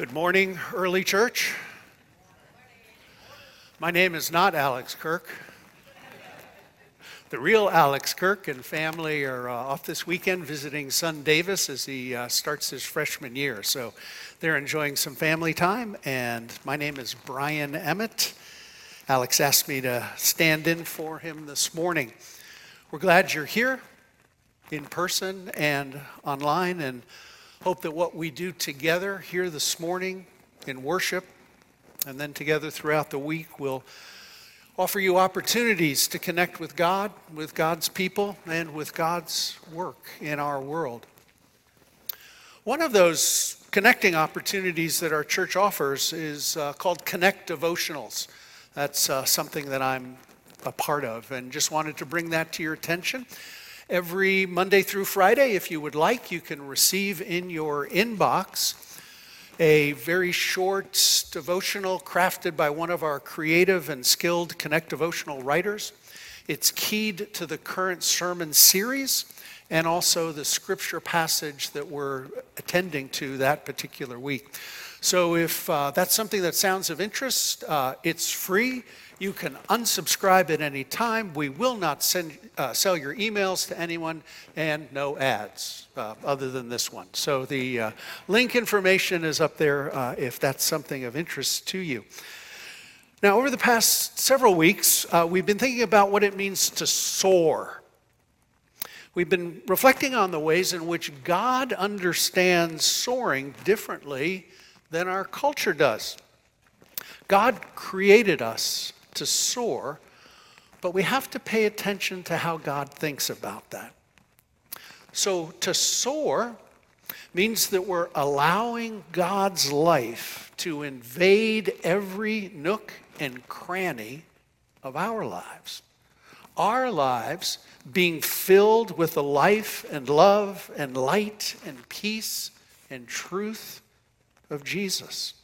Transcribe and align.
Good 0.00 0.14
morning, 0.14 0.58
early 0.72 1.04
church. 1.04 1.54
My 3.78 3.90
name 3.90 4.14
is 4.14 4.32
not 4.32 4.54
Alex 4.54 4.94
Kirk. 4.94 5.28
The 7.28 7.38
real 7.38 7.68
Alex 7.68 8.14
Kirk 8.14 8.48
and 8.48 8.64
family 8.64 9.24
are 9.24 9.50
uh, 9.50 9.52
off 9.52 9.84
this 9.84 10.06
weekend 10.06 10.46
visiting 10.46 10.90
son 10.90 11.22
Davis 11.22 11.68
as 11.68 11.84
he 11.84 12.14
uh, 12.14 12.28
starts 12.28 12.70
his 12.70 12.82
freshman 12.82 13.36
year. 13.36 13.62
So 13.62 13.92
they're 14.40 14.56
enjoying 14.56 14.96
some 14.96 15.14
family 15.14 15.52
time. 15.52 15.98
And 16.06 16.50
my 16.64 16.76
name 16.76 16.96
is 16.96 17.12
Brian 17.26 17.76
Emmett. 17.76 18.32
Alex 19.06 19.38
asked 19.38 19.68
me 19.68 19.82
to 19.82 20.08
stand 20.16 20.66
in 20.66 20.84
for 20.84 21.18
him 21.18 21.44
this 21.44 21.74
morning. 21.74 22.10
We're 22.90 23.00
glad 23.00 23.34
you're 23.34 23.44
here 23.44 23.80
in 24.70 24.86
person 24.86 25.50
and 25.50 26.00
online. 26.24 26.80
And 26.80 27.02
Hope 27.62 27.82
that 27.82 27.90
what 27.90 28.16
we 28.16 28.30
do 28.30 28.52
together 28.52 29.18
here 29.18 29.50
this 29.50 29.78
morning 29.78 30.24
in 30.66 30.82
worship 30.82 31.26
and 32.06 32.18
then 32.18 32.32
together 32.32 32.70
throughout 32.70 33.10
the 33.10 33.18
week 33.18 33.60
will 33.60 33.84
offer 34.78 34.98
you 34.98 35.18
opportunities 35.18 36.08
to 36.08 36.18
connect 36.18 36.58
with 36.58 36.74
God, 36.74 37.12
with 37.34 37.54
God's 37.54 37.86
people, 37.90 38.38
and 38.46 38.72
with 38.72 38.94
God's 38.94 39.58
work 39.74 39.98
in 40.22 40.40
our 40.40 40.58
world. 40.58 41.06
One 42.64 42.80
of 42.80 42.92
those 42.92 43.62
connecting 43.70 44.14
opportunities 44.14 44.98
that 45.00 45.12
our 45.12 45.22
church 45.22 45.54
offers 45.54 46.14
is 46.14 46.56
uh, 46.56 46.72
called 46.72 47.04
Connect 47.04 47.46
Devotionals. 47.46 48.28
That's 48.72 49.10
uh, 49.10 49.26
something 49.26 49.66
that 49.66 49.82
I'm 49.82 50.16
a 50.64 50.72
part 50.72 51.04
of, 51.04 51.30
and 51.30 51.52
just 51.52 51.70
wanted 51.70 51.98
to 51.98 52.06
bring 52.06 52.30
that 52.30 52.54
to 52.54 52.62
your 52.62 52.72
attention. 52.72 53.26
Every 53.90 54.46
Monday 54.46 54.82
through 54.82 55.06
Friday, 55.06 55.56
if 55.56 55.68
you 55.68 55.80
would 55.80 55.96
like, 55.96 56.30
you 56.30 56.40
can 56.40 56.64
receive 56.64 57.20
in 57.20 57.50
your 57.50 57.88
inbox 57.88 58.96
a 59.58 59.92
very 59.94 60.30
short 60.30 61.26
devotional 61.32 61.98
crafted 61.98 62.56
by 62.56 62.70
one 62.70 62.90
of 62.90 63.02
our 63.02 63.18
creative 63.18 63.88
and 63.88 64.06
skilled 64.06 64.56
Connect 64.58 64.90
devotional 64.90 65.42
writers. 65.42 65.92
It's 66.46 66.70
keyed 66.70 67.34
to 67.34 67.46
the 67.46 67.58
current 67.58 68.04
sermon 68.04 68.52
series 68.52 69.24
and 69.70 69.88
also 69.88 70.30
the 70.30 70.44
scripture 70.44 71.00
passage 71.00 71.70
that 71.70 71.88
we're 71.88 72.26
attending 72.58 73.08
to 73.08 73.38
that 73.38 73.64
particular 73.64 74.20
week. 74.20 74.54
So, 75.00 75.34
if 75.34 75.68
uh, 75.68 75.90
that's 75.90 76.14
something 76.14 76.42
that 76.42 76.54
sounds 76.54 76.90
of 76.90 77.00
interest, 77.00 77.64
uh, 77.64 77.96
it's 78.04 78.30
free. 78.30 78.84
You 79.20 79.34
can 79.34 79.56
unsubscribe 79.68 80.48
at 80.48 80.62
any 80.62 80.82
time. 80.82 81.34
We 81.34 81.50
will 81.50 81.76
not 81.76 82.02
send, 82.02 82.38
uh, 82.56 82.72
sell 82.72 82.96
your 82.96 83.14
emails 83.14 83.68
to 83.68 83.78
anyone, 83.78 84.22
and 84.56 84.90
no 84.92 85.18
ads 85.18 85.88
uh, 85.94 86.14
other 86.24 86.50
than 86.50 86.70
this 86.70 86.90
one. 86.90 87.06
So 87.12 87.44
the 87.44 87.80
uh, 87.80 87.90
link 88.28 88.56
information 88.56 89.22
is 89.22 89.38
up 89.38 89.58
there 89.58 89.94
uh, 89.94 90.14
if 90.16 90.40
that's 90.40 90.64
something 90.64 91.04
of 91.04 91.16
interest 91.16 91.68
to 91.68 91.78
you. 91.78 92.02
Now, 93.22 93.36
over 93.36 93.50
the 93.50 93.58
past 93.58 94.18
several 94.18 94.54
weeks, 94.54 95.04
uh, 95.12 95.26
we've 95.28 95.44
been 95.44 95.58
thinking 95.58 95.82
about 95.82 96.10
what 96.10 96.24
it 96.24 96.34
means 96.34 96.70
to 96.70 96.86
soar. 96.86 97.82
We've 99.14 99.28
been 99.28 99.60
reflecting 99.68 100.14
on 100.14 100.30
the 100.30 100.40
ways 100.40 100.72
in 100.72 100.86
which 100.86 101.12
God 101.24 101.74
understands 101.74 102.86
soaring 102.86 103.54
differently 103.64 104.46
than 104.90 105.08
our 105.08 105.24
culture 105.24 105.74
does. 105.74 106.16
God 107.28 107.60
created 107.74 108.40
us 108.40 108.94
to 109.14 109.26
soar, 109.26 110.00
but 110.80 110.94
we 110.94 111.02
have 111.02 111.30
to 111.30 111.38
pay 111.38 111.64
attention 111.64 112.22
to 112.24 112.38
how 112.38 112.56
God 112.56 112.90
thinks 112.90 113.30
about 113.30 113.70
that. 113.70 113.92
So 115.12 115.52
to 115.60 115.74
soar 115.74 116.56
means 117.34 117.68
that 117.68 117.86
we're 117.86 118.08
allowing 118.14 119.04
God's 119.12 119.72
life 119.72 120.52
to 120.58 120.82
invade 120.82 121.74
every 121.82 122.50
nook 122.54 122.92
and 123.18 123.46
cranny 123.48 124.22
of 124.82 124.96
our 124.96 125.24
lives. 125.24 125.82
Our 126.56 126.90
lives 126.90 127.58
being 127.90 128.20
filled 128.20 128.98
with 128.98 129.14
the 129.14 129.22
life 129.22 129.84
and 129.90 130.08
love 130.08 130.70
and 130.76 130.96
light 130.96 131.56
and 131.64 131.88
peace 131.88 132.50
and 132.90 133.06
truth 133.06 133.80
of 134.50 134.64
Jesus. 134.64 135.34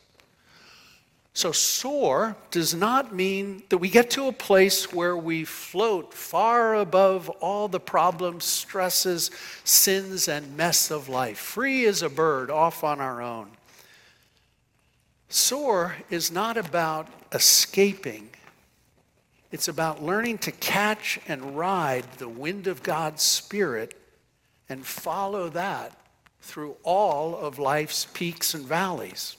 So, 1.36 1.52
soar 1.52 2.34
does 2.50 2.74
not 2.74 3.14
mean 3.14 3.62
that 3.68 3.76
we 3.76 3.90
get 3.90 4.08
to 4.12 4.28
a 4.28 4.32
place 4.32 4.90
where 4.90 5.18
we 5.18 5.44
float 5.44 6.14
far 6.14 6.74
above 6.76 7.28
all 7.28 7.68
the 7.68 7.78
problems, 7.78 8.46
stresses, 8.46 9.30
sins, 9.62 10.28
and 10.28 10.56
mess 10.56 10.90
of 10.90 11.10
life, 11.10 11.36
free 11.36 11.84
as 11.84 12.00
a 12.00 12.08
bird 12.08 12.50
off 12.50 12.82
on 12.82 13.02
our 13.02 13.20
own. 13.20 13.50
Soar 15.28 15.96
is 16.08 16.30
not 16.30 16.56
about 16.56 17.06
escaping, 17.30 18.30
it's 19.52 19.68
about 19.68 20.02
learning 20.02 20.38
to 20.38 20.52
catch 20.52 21.20
and 21.28 21.54
ride 21.54 22.10
the 22.16 22.30
wind 22.30 22.66
of 22.66 22.82
God's 22.82 23.22
Spirit 23.22 23.94
and 24.70 24.86
follow 24.86 25.50
that 25.50 26.00
through 26.40 26.76
all 26.82 27.36
of 27.36 27.58
life's 27.58 28.06
peaks 28.14 28.54
and 28.54 28.64
valleys. 28.64 29.36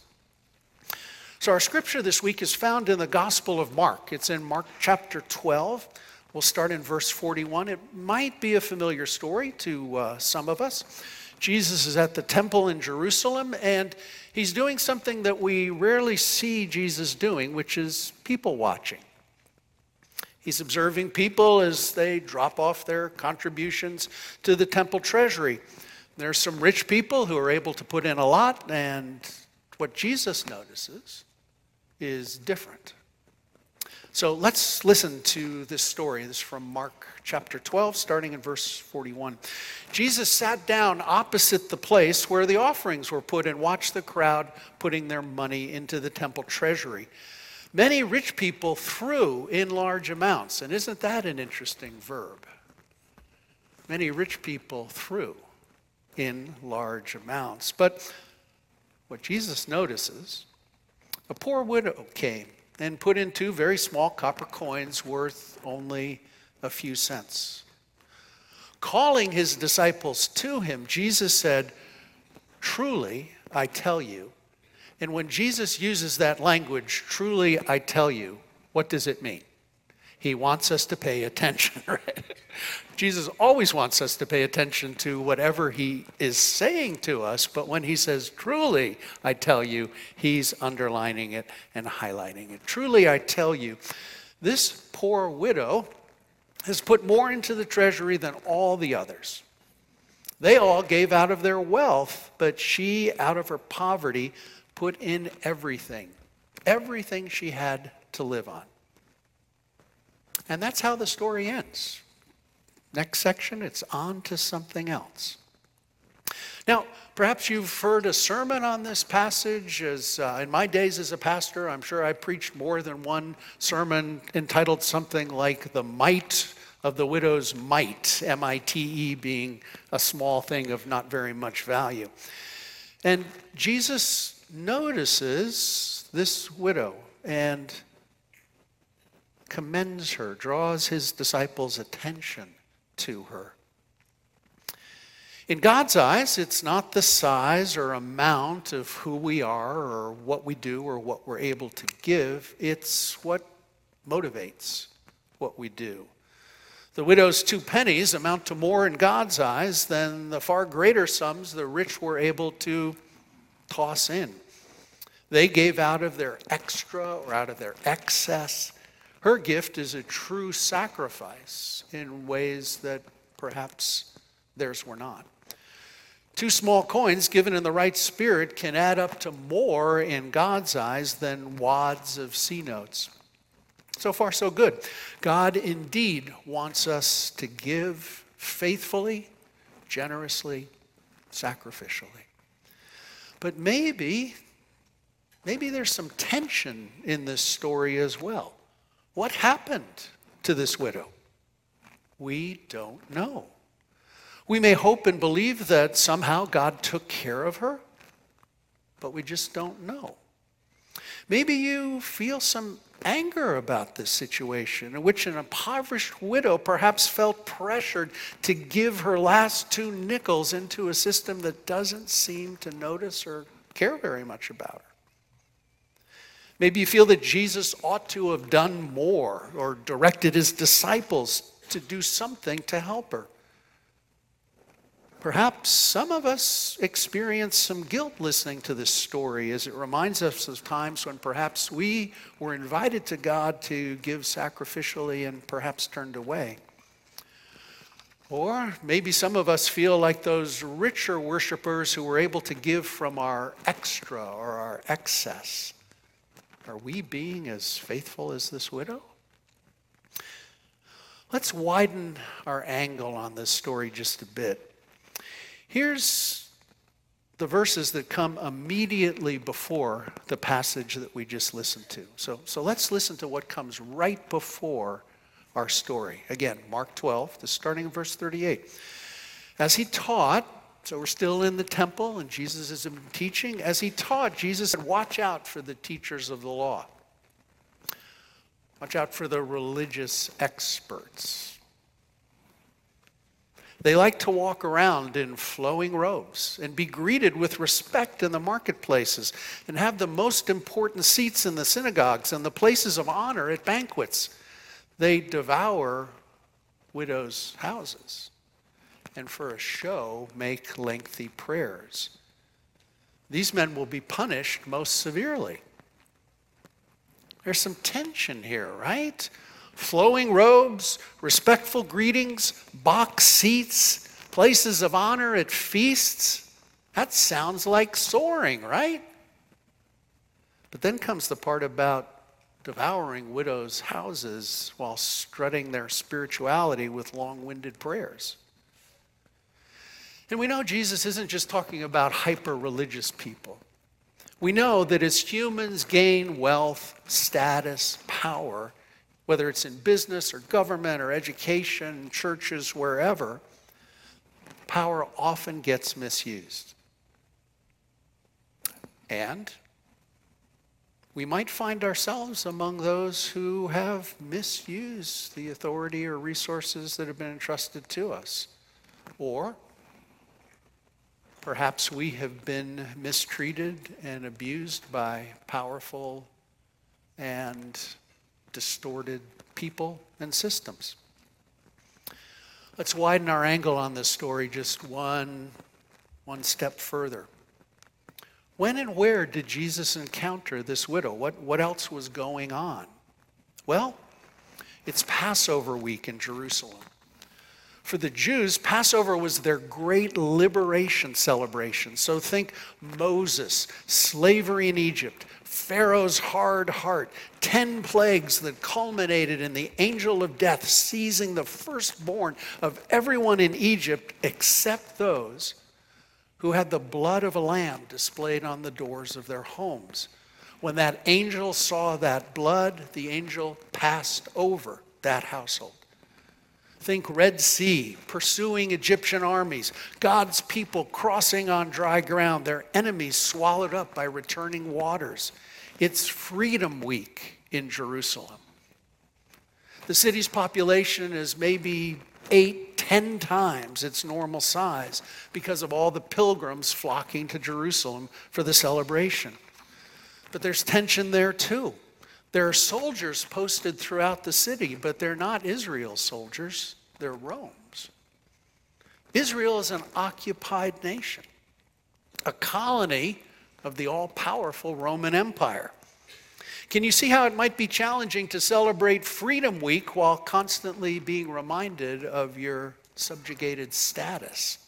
So, 1.39 1.51
our 1.51 1.59
scripture 1.59 2.01
this 2.01 2.23
week 2.23 2.41
is 2.41 2.55
found 2.55 2.89
in 2.89 2.97
the 2.97 3.05
Gospel 3.05 3.59
of 3.59 3.75
Mark. 3.75 4.11
It's 4.11 4.31
in 4.31 4.43
Mark 4.43 4.65
chapter 4.79 5.21
12. 5.29 5.87
We'll 6.33 6.41
start 6.41 6.71
in 6.71 6.81
verse 6.81 7.11
41. 7.11 7.67
It 7.67 7.79
might 7.93 8.41
be 8.41 8.55
a 8.55 8.61
familiar 8.61 9.05
story 9.05 9.51
to 9.59 9.95
uh, 9.97 10.17
some 10.17 10.49
of 10.49 10.61
us. 10.61 10.83
Jesus 11.39 11.85
is 11.85 11.95
at 11.95 12.15
the 12.15 12.23
temple 12.23 12.69
in 12.69 12.81
Jerusalem, 12.81 13.55
and 13.61 13.95
he's 14.33 14.51
doing 14.51 14.79
something 14.79 15.23
that 15.23 15.39
we 15.39 15.69
rarely 15.69 16.17
see 16.17 16.65
Jesus 16.65 17.13
doing, 17.13 17.53
which 17.53 17.77
is 17.77 18.13
people 18.23 18.57
watching. 18.57 18.99
He's 20.39 20.59
observing 20.59 21.11
people 21.11 21.61
as 21.61 21.91
they 21.91 22.19
drop 22.19 22.59
off 22.59 22.83
their 22.83 23.09
contributions 23.09 24.09
to 24.41 24.55
the 24.55 24.65
temple 24.65 24.99
treasury. 24.99 25.59
There's 26.17 26.39
some 26.39 26.59
rich 26.59 26.87
people 26.87 27.27
who 27.27 27.37
are 27.37 27.51
able 27.51 27.75
to 27.75 27.83
put 27.83 28.07
in 28.07 28.17
a 28.17 28.25
lot, 28.25 28.71
and 28.71 29.19
what 29.77 29.93
Jesus 29.93 30.49
notices 30.49 31.23
is 31.99 32.37
different. 32.37 32.93
So 34.17 34.33
let's 34.33 34.83
listen 34.83 35.21
to 35.21 35.65
this 35.65 35.83
story. 35.83 36.25
This 36.25 36.37
is 36.37 36.41
from 36.41 36.63
Mark 36.63 37.05
chapter 37.23 37.59
12, 37.59 37.95
starting 37.95 38.33
in 38.33 38.41
verse 38.41 38.77
41. 38.77 39.37
Jesus 39.91 40.27
sat 40.27 40.65
down 40.65 41.03
opposite 41.05 41.69
the 41.69 41.77
place 41.77 42.27
where 42.27 42.47
the 42.47 42.55
offerings 42.55 43.11
were 43.11 43.21
put 43.21 43.45
and 43.45 43.59
watched 43.59 43.93
the 43.93 44.01
crowd 44.01 44.51
putting 44.79 45.07
their 45.07 45.21
money 45.21 45.71
into 45.71 45.99
the 45.99 46.09
temple 46.09 46.41
treasury. 46.41 47.07
Many 47.73 48.01
rich 48.01 48.35
people 48.35 48.75
threw 48.75 49.47
in 49.51 49.69
large 49.69 50.09
amounts. 50.09 50.63
And 50.63 50.73
isn't 50.73 50.99
that 51.01 51.25
an 51.25 51.37
interesting 51.37 51.91
verb? 51.99 52.47
Many 53.87 54.09
rich 54.09 54.41
people 54.41 54.87
threw 54.87 55.35
in 56.15 56.55
large 56.63 57.13
amounts. 57.13 57.71
But 57.71 58.11
what 59.09 59.21
Jesus 59.21 59.67
notices 59.67 60.45
a 61.29 61.33
poor 61.33 61.63
widow 61.63 62.05
came 62.13 62.47
and 62.79 62.99
put 62.99 63.17
in 63.17 63.31
two 63.31 63.51
very 63.51 63.77
small 63.77 64.09
copper 64.09 64.45
coins 64.45 65.05
worth 65.05 65.59
only 65.63 66.21
a 66.63 66.69
few 66.69 66.95
cents. 66.95 67.63
Calling 68.79 69.31
his 69.31 69.55
disciples 69.55 70.27
to 70.29 70.61
him, 70.61 70.85
Jesus 70.87 71.33
said, 71.33 71.71
Truly, 72.61 73.31
I 73.51 73.65
tell 73.65 74.01
you. 74.01 74.31
And 74.99 75.13
when 75.13 75.29
Jesus 75.29 75.79
uses 75.81 76.17
that 76.17 76.39
language, 76.39 77.03
truly, 77.07 77.59
I 77.67 77.79
tell 77.79 78.09
you, 78.09 78.39
what 78.73 78.89
does 78.89 79.07
it 79.07 79.21
mean? 79.21 79.41
He 80.19 80.33
wants 80.35 80.71
us 80.71 80.85
to 80.87 80.97
pay 80.97 81.23
attention, 81.23 81.83
right? 81.87 82.35
Jesus 82.95 83.27
always 83.39 83.73
wants 83.73 84.01
us 84.01 84.17
to 84.17 84.25
pay 84.25 84.41
attention 84.41 84.95
to 84.95 85.21
whatever 85.21 85.69
he 85.69 86.05
is 86.17 86.37
saying 86.37 86.97
to 86.97 87.21
us, 87.21 87.45
but 87.45 87.67
when 87.67 87.83
he 87.83 87.95
says, 87.95 88.29
Truly, 88.31 88.97
I 89.23 89.33
tell 89.33 89.63
you, 89.63 89.89
he's 90.15 90.59
underlining 90.61 91.33
it 91.33 91.45
and 91.75 91.85
highlighting 91.85 92.51
it. 92.51 92.61
Truly, 92.65 93.07
I 93.07 93.19
tell 93.19 93.53
you, 93.53 93.77
this 94.41 94.89
poor 94.91 95.29
widow 95.29 95.87
has 96.63 96.81
put 96.81 97.05
more 97.05 97.31
into 97.31 97.53
the 97.53 97.65
treasury 97.65 98.17
than 98.17 98.33
all 98.45 98.77
the 98.77 98.95
others. 98.95 99.43
They 100.39 100.57
all 100.57 100.83
gave 100.83 101.11
out 101.11 101.31
of 101.31 101.41
their 101.41 101.59
wealth, 101.59 102.31
but 102.37 102.59
she, 102.59 103.11
out 103.19 103.37
of 103.37 103.49
her 103.49 103.57
poverty, 103.57 104.33
put 104.75 104.99
in 105.01 105.29
everything, 105.43 106.09
everything 106.65 107.27
she 107.27 107.51
had 107.51 107.91
to 108.13 108.23
live 108.23 108.49
on. 108.49 108.63
And 110.49 110.61
that's 110.61 110.81
how 110.81 110.95
the 110.95 111.07
story 111.07 111.47
ends. 111.47 112.01
Next 112.93 113.19
section, 113.19 113.61
it's 113.61 113.83
on 113.91 114.21
to 114.23 114.37
something 114.37 114.89
else. 114.89 115.37
Now, 116.67 116.85
perhaps 117.15 117.49
you've 117.49 117.79
heard 117.79 118.05
a 118.05 118.13
sermon 118.13 118.63
on 118.63 118.83
this 118.83 119.03
passage. 119.03 119.81
As 119.81 120.19
uh, 120.19 120.39
in 120.41 120.51
my 120.51 120.67
days 120.67 120.99
as 120.99 121.11
a 121.11 121.17
pastor, 121.17 121.69
I'm 121.69 121.81
sure 121.81 122.03
I 122.03 122.13
preached 122.13 122.55
more 122.55 122.81
than 122.81 123.03
one 123.03 123.35
sermon 123.59 124.21
entitled 124.33 124.83
something 124.83 125.29
like 125.29 125.71
"The 125.71 125.83
Might 125.83 126.53
of 126.83 126.97
the 126.97 127.05
Widow's 127.05 127.55
Mite," 127.55 128.21
M-I-T-E 128.25 129.15
being 129.15 129.61
a 129.91 129.99
small 129.99 130.41
thing 130.41 130.71
of 130.71 130.85
not 130.87 131.09
very 131.09 131.33
much 131.33 131.63
value. 131.63 132.09
And 133.03 133.23
Jesus 133.55 134.43
notices 134.53 136.09
this 136.11 136.51
widow 136.51 136.95
and 137.23 137.73
commends 139.47 140.13
her, 140.13 140.35
draws 140.35 140.87
his 140.87 141.11
disciples' 141.11 141.79
attention 141.79 142.49
to 142.97 143.23
her. 143.23 143.53
In 145.47 145.59
God's 145.59 145.95
eyes, 145.95 146.37
it's 146.37 146.61
not 146.61 146.91
the 146.91 147.01
size 147.01 147.77
or 147.77 147.93
amount 147.93 148.73
of 148.73 148.91
who 148.91 149.15
we 149.15 149.41
are 149.41 149.77
or 149.77 150.11
what 150.11 150.43
we 150.45 150.55
do 150.55 150.83
or 150.83 150.99
what 150.99 151.25
we're 151.25 151.39
able 151.39 151.69
to 151.69 151.85
give, 152.01 152.53
it's 152.59 153.23
what 153.23 153.45
motivates 154.07 154.87
what 155.37 155.57
we 155.57 155.69
do. 155.69 156.05
The 156.95 157.03
widow's 157.03 157.43
two 157.43 157.61
pennies 157.61 158.13
amount 158.13 158.47
to 158.47 158.55
more 158.55 158.87
in 158.87 158.93
God's 158.93 159.39
eyes 159.39 159.85
than 159.85 160.31
the 160.31 160.41
far 160.41 160.65
greater 160.65 161.07
sums 161.07 161.53
the 161.53 161.67
rich 161.67 162.01
were 162.01 162.17
able 162.17 162.51
to 162.53 162.95
toss 163.69 164.09
in. 164.09 164.33
They 165.29 165.47
gave 165.47 165.77
out 165.77 166.03
of 166.03 166.17
their 166.17 166.39
extra 166.49 167.17
or 167.17 167.33
out 167.33 167.49
of 167.49 167.59
their 167.59 167.75
excess. 167.85 168.71
Her 169.27 169.37
gift 169.37 169.77
is 169.77 169.93
a 169.93 170.03
true 170.03 170.53
sacrifice 170.53 171.83
in 171.91 172.27
ways 172.27 172.77
that 172.77 173.01
perhaps 173.35 174.17
theirs 174.55 174.87
were 174.87 174.95
not. 174.95 175.25
Two 176.35 176.49
small 176.49 176.81
coins 176.81 177.27
given 177.27 177.53
in 177.53 177.61
the 177.61 177.71
right 177.73 177.97
spirit 177.97 178.55
can 178.55 178.73
add 178.73 178.97
up 178.97 179.19
to 179.19 179.33
more 179.33 180.01
in 180.01 180.31
God's 180.31 180.77
eyes 180.77 181.15
than 181.15 181.57
wads 181.57 182.17
of 182.17 182.37
C 182.37 182.61
notes. 182.61 183.09
So 183.97 184.13
far, 184.13 184.31
so 184.31 184.49
good. 184.49 184.79
God 185.19 185.57
indeed 185.57 186.33
wants 186.45 186.87
us 186.87 187.29
to 187.31 187.47
give 187.47 188.23
faithfully, 188.37 189.27
generously, 189.89 190.69
sacrificially. 191.33 192.27
But 193.41 193.57
maybe, 193.57 194.35
maybe 195.43 195.69
there's 195.69 195.91
some 195.91 196.11
tension 196.11 196.87
in 197.03 197.25
this 197.25 197.41
story 197.41 197.97
as 197.97 198.21
well. 198.21 198.53
What 199.17 199.31
happened 199.31 200.09
to 200.43 200.53
this 200.53 200.77
widow? 200.77 201.09
We 202.19 202.61
don't 202.69 203.09
know. 203.09 203.45
We 204.47 204.59
may 204.59 204.73
hope 204.73 205.07
and 205.07 205.19
believe 205.19 205.69
that 205.69 205.97
somehow 205.97 206.45
God 206.45 206.83
took 206.83 207.07
care 207.07 207.43
of 207.43 207.57
her, 207.57 207.79
but 208.99 209.13
we 209.13 209.23
just 209.23 209.55
don't 209.55 209.81
know. 209.81 210.17
Maybe 211.27 211.55
you 211.55 211.99
feel 211.99 212.39
some 212.39 212.79
anger 213.05 213.55
about 213.55 213.95
this 213.95 214.11
situation 214.11 214.95
in 214.95 215.01
which 215.01 215.25
an 215.25 215.35
impoverished 215.35 216.21
widow 216.21 216.59
perhaps 216.59 217.07
felt 217.07 217.43
pressured 217.47 218.11
to 218.43 218.53
give 218.53 218.99
her 218.99 219.17
last 219.17 219.71
two 219.71 219.91
nickels 219.91 220.53
into 220.53 220.89
a 220.89 220.93
system 220.93 221.39
that 221.39 221.65
doesn't 221.65 222.11
seem 222.11 222.55
to 222.57 222.69
notice 222.69 223.25
or 223.25 223.47
care 223.73 223.97
very 223.97 224.23
much 224.23 224.51
about 224.51 224.83
her. 224.85 224.86
Maybe 226.59 226.79
you 226.79 226.85
feel 226.85 227.05
that 227.07 227.21
Jesus 227.21 227.75
ought 227.83 228.09
to 228.09 228.31
have 228.31 228.49
done 228.49 228.93
more 228.93 229.49
or 229.55 229.75
directed 229.85 230.33
his 230.33 230.51
disciples 230.51 231.51
to 231.69 231.79
do 231.79 232.01
something 232.01 232.59
to 232.67 232.79
help 232.79 233.11
her. 233.11 233.27
Perhaps 235.19 235.69
some 235.69 236.11
of 236.11 236.25
us 236.25 236.77
experience 236.79 237.55
some 237.57 237.83
guilt 237.83 238.13
listening 238.19 238.61
to 238.61 238.73
this 238.73 238.91
story 238.91 239.51
as 239.51 239.67
it 239.67 239.73
reminds 239.73 240.21
us 240.21 240.47
of 240.47 240.63
times 240.63 241.05
when 241.05 241.17
perhaps 241.17 241.71
we 241.71 242.13
were 242.39 242.53
invited 242.53 243.05
to 243.07 243.17
God 243.17 243.61
to 243.63 243.95
give 243.97 244.21
sacrificially 244.21 245.27
and 245.27 245.45
perhaps 245.47 245.87
turned 245.87 246.15
away. 246.15 246.57
Or 248.29 248.75
maybe 248.83 249.11
some 249.11 249.35
of 249.35 249.49
us 249.49 249.67
feel 249.67 249.97
like 249.97 250.21
those 250.21 250.61
richer 250.61 251.19
worshipers 251.19 251.93
who 251.93 252.03
were 252.03 252.19
able 252.19 252.41
to 252.41 252.53
give 252.53 252.85
from 252.85 253.17
our 253.17 253.55
extra 253.65 254.23
or 254.23 254.51
our 254.51 254.81
excess. 254.87 255.73
Are 256.67 256.77
we 256.77 257.01
being 257.01 257.47
as 257.47 257.77
faithful 257.77 258.33
as 258.33 258.49
this 258.49 258.71
widow? 258.71 259.01
Let's 261.31 261.53
widen 261.53 262.17
our 262.45 262.63
angle 262.67 263.15
on 263.15 263.35
this 263.35 263.49
story 263.49 263.89
just 263.89 264.21
a 264.21 264.25
bit. 264.25 264.73
Here's 265.67 266.49
the 267.37 267.47
verses 267.47 267.91
that 267.91 268.09
come 268.09 268.37
immediately 268.39 269.37
before 269.37 270.11
the 270.27 270.35
passage 270.35 270.95
that 270.95 271.13
we 271.15 271.23
just 271.23 271.53
listened 271.53 271.87
to. 271.89 272.05
So, 272.17 272.39
so 272.43 272.61
let's 272.61 272.91
listen 272.91 273.15
to 273.17 273.27
what 273.27 273.47
comes 273.47 273.79
right 273.79 274.29
before 274.29 275.03
our 275.55 275.69
story. 275.69 276.23
Again, 276.29 276.57
Mark 276.69 276.95
12, 276.95 277.39
the 277.39 277.47
starting 277.47 277.85
in 277.85 277.91
verse 277.91 278.15
38. 278.15 278.69
As 279.59 279.75
he 279.75 279.85
taught, 279.85 280.45
so 280.87 280.97
we're 280.97 281.05
still 281.05 281.43
in 281.43 281.57
the 281.57 281.65
temple 281.65 282.19
and 282.19 282.29
Jesus 282.29 282.71
is 282.71 282.87
teaching. 283.11 283.61
As 283.61 283.81
he 283.81 283.89
taught, 283.89 284.37
Jesus 284.37 284.71
said, 284.71 284.83
Watch 284.85 285.19
out 285.19 285.45
for 285.45 285.61
the 285.61 285.75
teachers 285.75 286.29
of 286.29 286.39
the 286.39 286.47
law. 286.47 286.85
Watch 288.79 288.95
out 288.95 289.13
for 289.13 289.27
the 289.27 289.43
religious 289.43 290.31
experts. 290.39 291.59
They 293.81 293.97
like 293.97 294.19
to 294.19 294.31
walk 294.31 294.63
around 294.63 295.17
in 295.17 295.35
flowing 295.35 295.93
robes 295.93 296.57
and 296.63 296.73
be 296.73 296.85
greeted 296.85 297.35
with 297.35 297.59
respect 297.59 298.23
in 298.23 298.31
the 298.31 298.39
marketplaces 298.39 299.33
and 299.67 299.77
have 299.77 299.97
the 299.97 300.07
most 300.07 300.49
important 300.49 301.03
seats 301.03 301.45
in 301.45 301.55
the 301.55 301.65
synagogues 301.65 302.31
and 302.31 302.45
the 302.45 302.49
places 302.49 302.97
of 302.97 303.09
honor 303.09 303.49
at 303.49 303.65
banquets. 303.65 304.29
They 304.99 305.19
devour 305.19 306.07
widows' 306.93 307.55
houses 307.57 308.31
and 309.17 309.29
for 309.29 309.49
a 309.49 309.59
show 309.59 310.29
make 310.33 310.77
lengthy 310.77 311.27
prayers. 311.27 312.11
These 313.29 313.53
men 313.53 313.75
will 313.75 313.85
be 313.85 313.99
punished 313.99 314.65
most 314.65 314.95
severely. 314.95 315.57
There's 317.43 317.59
some 317.59 317.75
tension 317.75 318.43
here, 318.43 318.71
right? 318.71 319.29
flowing 319.77 320.33
robes, 320.33 320.97
respectful 321.21 321.83
greetings, 321.83 322.51
box 322.73 323.25
seats, 323.25 324.07
places 324.31 324.81
of 324.81 324.95
honor 324.95 325.35
at 325.35 325.51
feasts. 325.51 326.51
That 326.95 327.13
sounds 327.13 327.67
like 327.67 327.95
soaring, 327.95 328.63
right? 328.63 329.03
But 330.71 330.81
then 330.81 330.97
comes 330.97 331.27
the 331.27 331.35
part 331.35 331.63
about 331.63 332.21
devouring 332.63 333.33
widows' 333.33 333.79
houses 333.79 334.71
while 334.77 334.97
strutting 334.97 335.71
their 335.71 335.89
spirituality 335.89 336.89
with 336.89 337.13
long 337.13 337.45
winded 337.45 337.79
prayers. 337.79 338.35
And 340.29 340.39
we 340.39 340.47
know 340.47 340.63
Jesus 340.63 341.05
isn't 341.05 341.29
just 341.29 341.49
talking 341.49 341.83
about 341.83 342.11
hyper 342.11 342.55
religious 342.57 343.11
people. 343.11 343.57
We 344.39 344.51
know 344.51 344.83
that 344.83 345.01
as 345.01 345.19
humans 345.19 345.83
gain 345.83 346.37
wealth, 346.37 346.99
status, 347.07 347.97
power, 348.07 348.73
whether 349.25 349.49
it's 349.49 349.65
in 349.65 349.77
business 349.77 350.33
or 350.33 350.39
government 350.39 351.01
or 351.01 351.11
education, 351.11 352.09
churches, 352.11 352.75
wherever, 352.75 353.41
power 354.67 355.07
often 355.17 355.61
gets 355.61 355.97
misused. 355.97 356.73
And 359.09 359.51
we 361.15 361.25
might 361.25 361.49
find 361.49 361.83
ourselves 361.83 362.45
among 362.45 362.77
those 362.77 363.27
who 363.29 363.67
have 363.67 364.13
misused 364.19 365.35
the 365.35 365.49
authority 365.49 366.05
or 366.05 366.19
resources 366.19 366.95
that 366.97 367.07
have 367.07 367.17
been 367.17 367.31
entrusted 367.31 367.89
to 367.89 368.11
us. 368.11 368.49
Or 369.17 369.55
perhaps 371.47 371.89
we 371.89 372.09
have 372.09 372.43
been 372.43 372.85
mistreated 372.97 373.79
and 374.03 374.25
abused 374.25 374.83
by 374.91 375.25
powerful 375.47 376.27
and 377.17 377.79
distorted 378.51 379.21
people 379.55 379.97
and 380.19 380.33
systems. 380.33 380.97
Let's 382.77 382.93
widen 382.93 383.29
our 383.29 383.45
angle 383.45 383.77
on 383.77 383.93
this 383.93 384.09
story 384.09 384.49
just 384.49 384.83
one, 384.89 385.51
one 386.25 386.43
step 386.43 386.79
further. 386.79 387.27
When 388.57 388.75
and 388.75 388.93
where 388.93 389.25
did 389.25 389.47
Jesus 389.47 389.95
encounter 389.95 390.61
this 390.61 390.89
widow? 390.89 391.13
What, 391.13 391.39
what 391.39 391.61
else 391.61 391.89
was 391.89 392.09
going 392.09 392.51
on? 392.51 392.87
Well, 393.65 393.95
it's 394.85 395.05
Passover 395.07 395.77
week 395.77 396.09
in 396.09 396.19
Jerusalem. 396.19 396.81
For 397.87 397.97
the 397.97 398.09
Jews, 398.09 398.57
Passover 398.57 399.15
was 399.15 399.39
their 399.39 399.59
great 399.59 400.17
liberation 400.17 401.15
celebration. 401.15 401.95
So 401.95 402.19
think 402.19 402.51
Moses, 402.81 403.65
slavery 403.85 404.67
in 404.67 404.77
Egypt, 404.77 405.23
Pharaoh's 405.45 406.19
hard 406.19 406.69
heart, 406.69 407.09
10 407.39 407.83
plagues 407.83 408.41
that 408.41 408.61
culminated 408.61 409.39
in 409.39 409.53
the 409.53 409.71
angel 409.79 410.21
of 410.21 410.37
death 410.37 410.67
seizing 410.67 411.33
the 411.33 411.45
firstborn 411.45 412.35
of 412.61 412.85
everyone 412.89 413.39
in 413.39 413.55
Egypt 413.55 414.13
except 414.21 414.97
those 414.97 415.53
who 416.39 416.51
had 416.51 416.69
the 416.69 416.79
blood 416.79 417.23
of 417.23 417.37
a 417.37 417.39
lamb 417.39 417.83
displayed 417.87 418.43
on 418.43 418.63
the 418.63 418.69
doors 418.69 419.15
of 419.15 419.27
their 419.27 419.43
homes. 419.43 420.09
When 420.59 420.75
that 420.75 420.99
angel 421.05 421.53
saw 421.53 421.95
that 421.95 422.35
blood, 422.35 422.91
the 422.91 423.07
angel 423.07 423.57
passed 423.71 424.27
over 424.35 424.83
that 425.03 425.23
household. 425.23 425.76
Think 426.87 427.13
Red 427.13 427.41
Sea, 427.41 427.97
pursuing 428.07 428.71
Egyptian 428.71 429.21
armies, 429.21 429.73
God's 429.99 430.39
people 430.39 430.85
crossing 430.85 431.49
on 431.49 431.69
dry 431.69 431.99
ground, 431.99 432.45
their 432.45 432.63
enemies 432.73 433.17
swallowed 433.17 433.73
up 433.73 433.93
by 433.93 434.05
returning 434.05 434.71
waters. 434.71 435.33
It's 435.81 436.07
Freedom 436.07 436.79
Week 436.79 437.39
in 437.51 437.69
Jerusalem. 437.69 438.39
The 439.87 439.93
city's 439.93 440.29
population 440.29 441.11
is 441.11 441.37
maybe 441.37 441.99
eight, 442.31 442.77
ten 442.77 443.19
times 443.19 443.83
its 443.83 444.05
normal 444.05 444.39
size 444.39 445.01
because 445.33 445.63
of 445.63 445.73
all 445.73 445.91
the 445.91 445.99
pilgrims 445.99 446.71
flocking 446.71 447.27
to 447.27 447.37
Jerusalem 447.37 448.07
for 448.31 448.43
the 448.43 448.53
celebration. 448.53 449.33
But 450.31 450.41
there's 450.41 450.63
tension 450.63 451.11
there 451.11 451.33
too. 451.33 451.73
There 452.31 452.47
are 452.47 452.53
soldiers 452.53 453.25
posted 453.25 453.77
throughout 453.77 454.23
the 454.23 454.31
city, 454.31 454.73
but 454.73 454.99
they're 454.99 455.17
not 455.17 455.45
Israel's 455.45 455.99
soldiers, 455.99 456.75
they're 456.99 457.13
Rome's. 457.13 457.89
Israel 459.13 459.59
is 459.59 459.71
an 459.71 459.83
occupied 459.95 460.83
nation, 460.83 461.23
a 462.25 462.31
colony 462.31 463.19
of 463.63 463.77
the 463.77 463.87
all 463.87 464.07
powerful 464.09 464.75
Roman 464.75 465.15
Empire. 465.15 465.71
Can 466.69 466.83
you 466.83 466.91
see 466.91 467.09
how 467.09 467.25
it 467.25 467.35
might 467.35 467.55
be 467.55 467.67
challenging 467.67 468.27
to 468.29 468.41
celebrate 468.41 469.05
Freedom 469.05 469.61
Week 469.61 469.95
while 469.95 470.17
constantly 470.17 470.99
being 470.99 471.31
reminded 471.31 472.03
of 472.03 472.37
your 472.37 472.75
subjugated 472.95 473.73
status? 473.73 474.59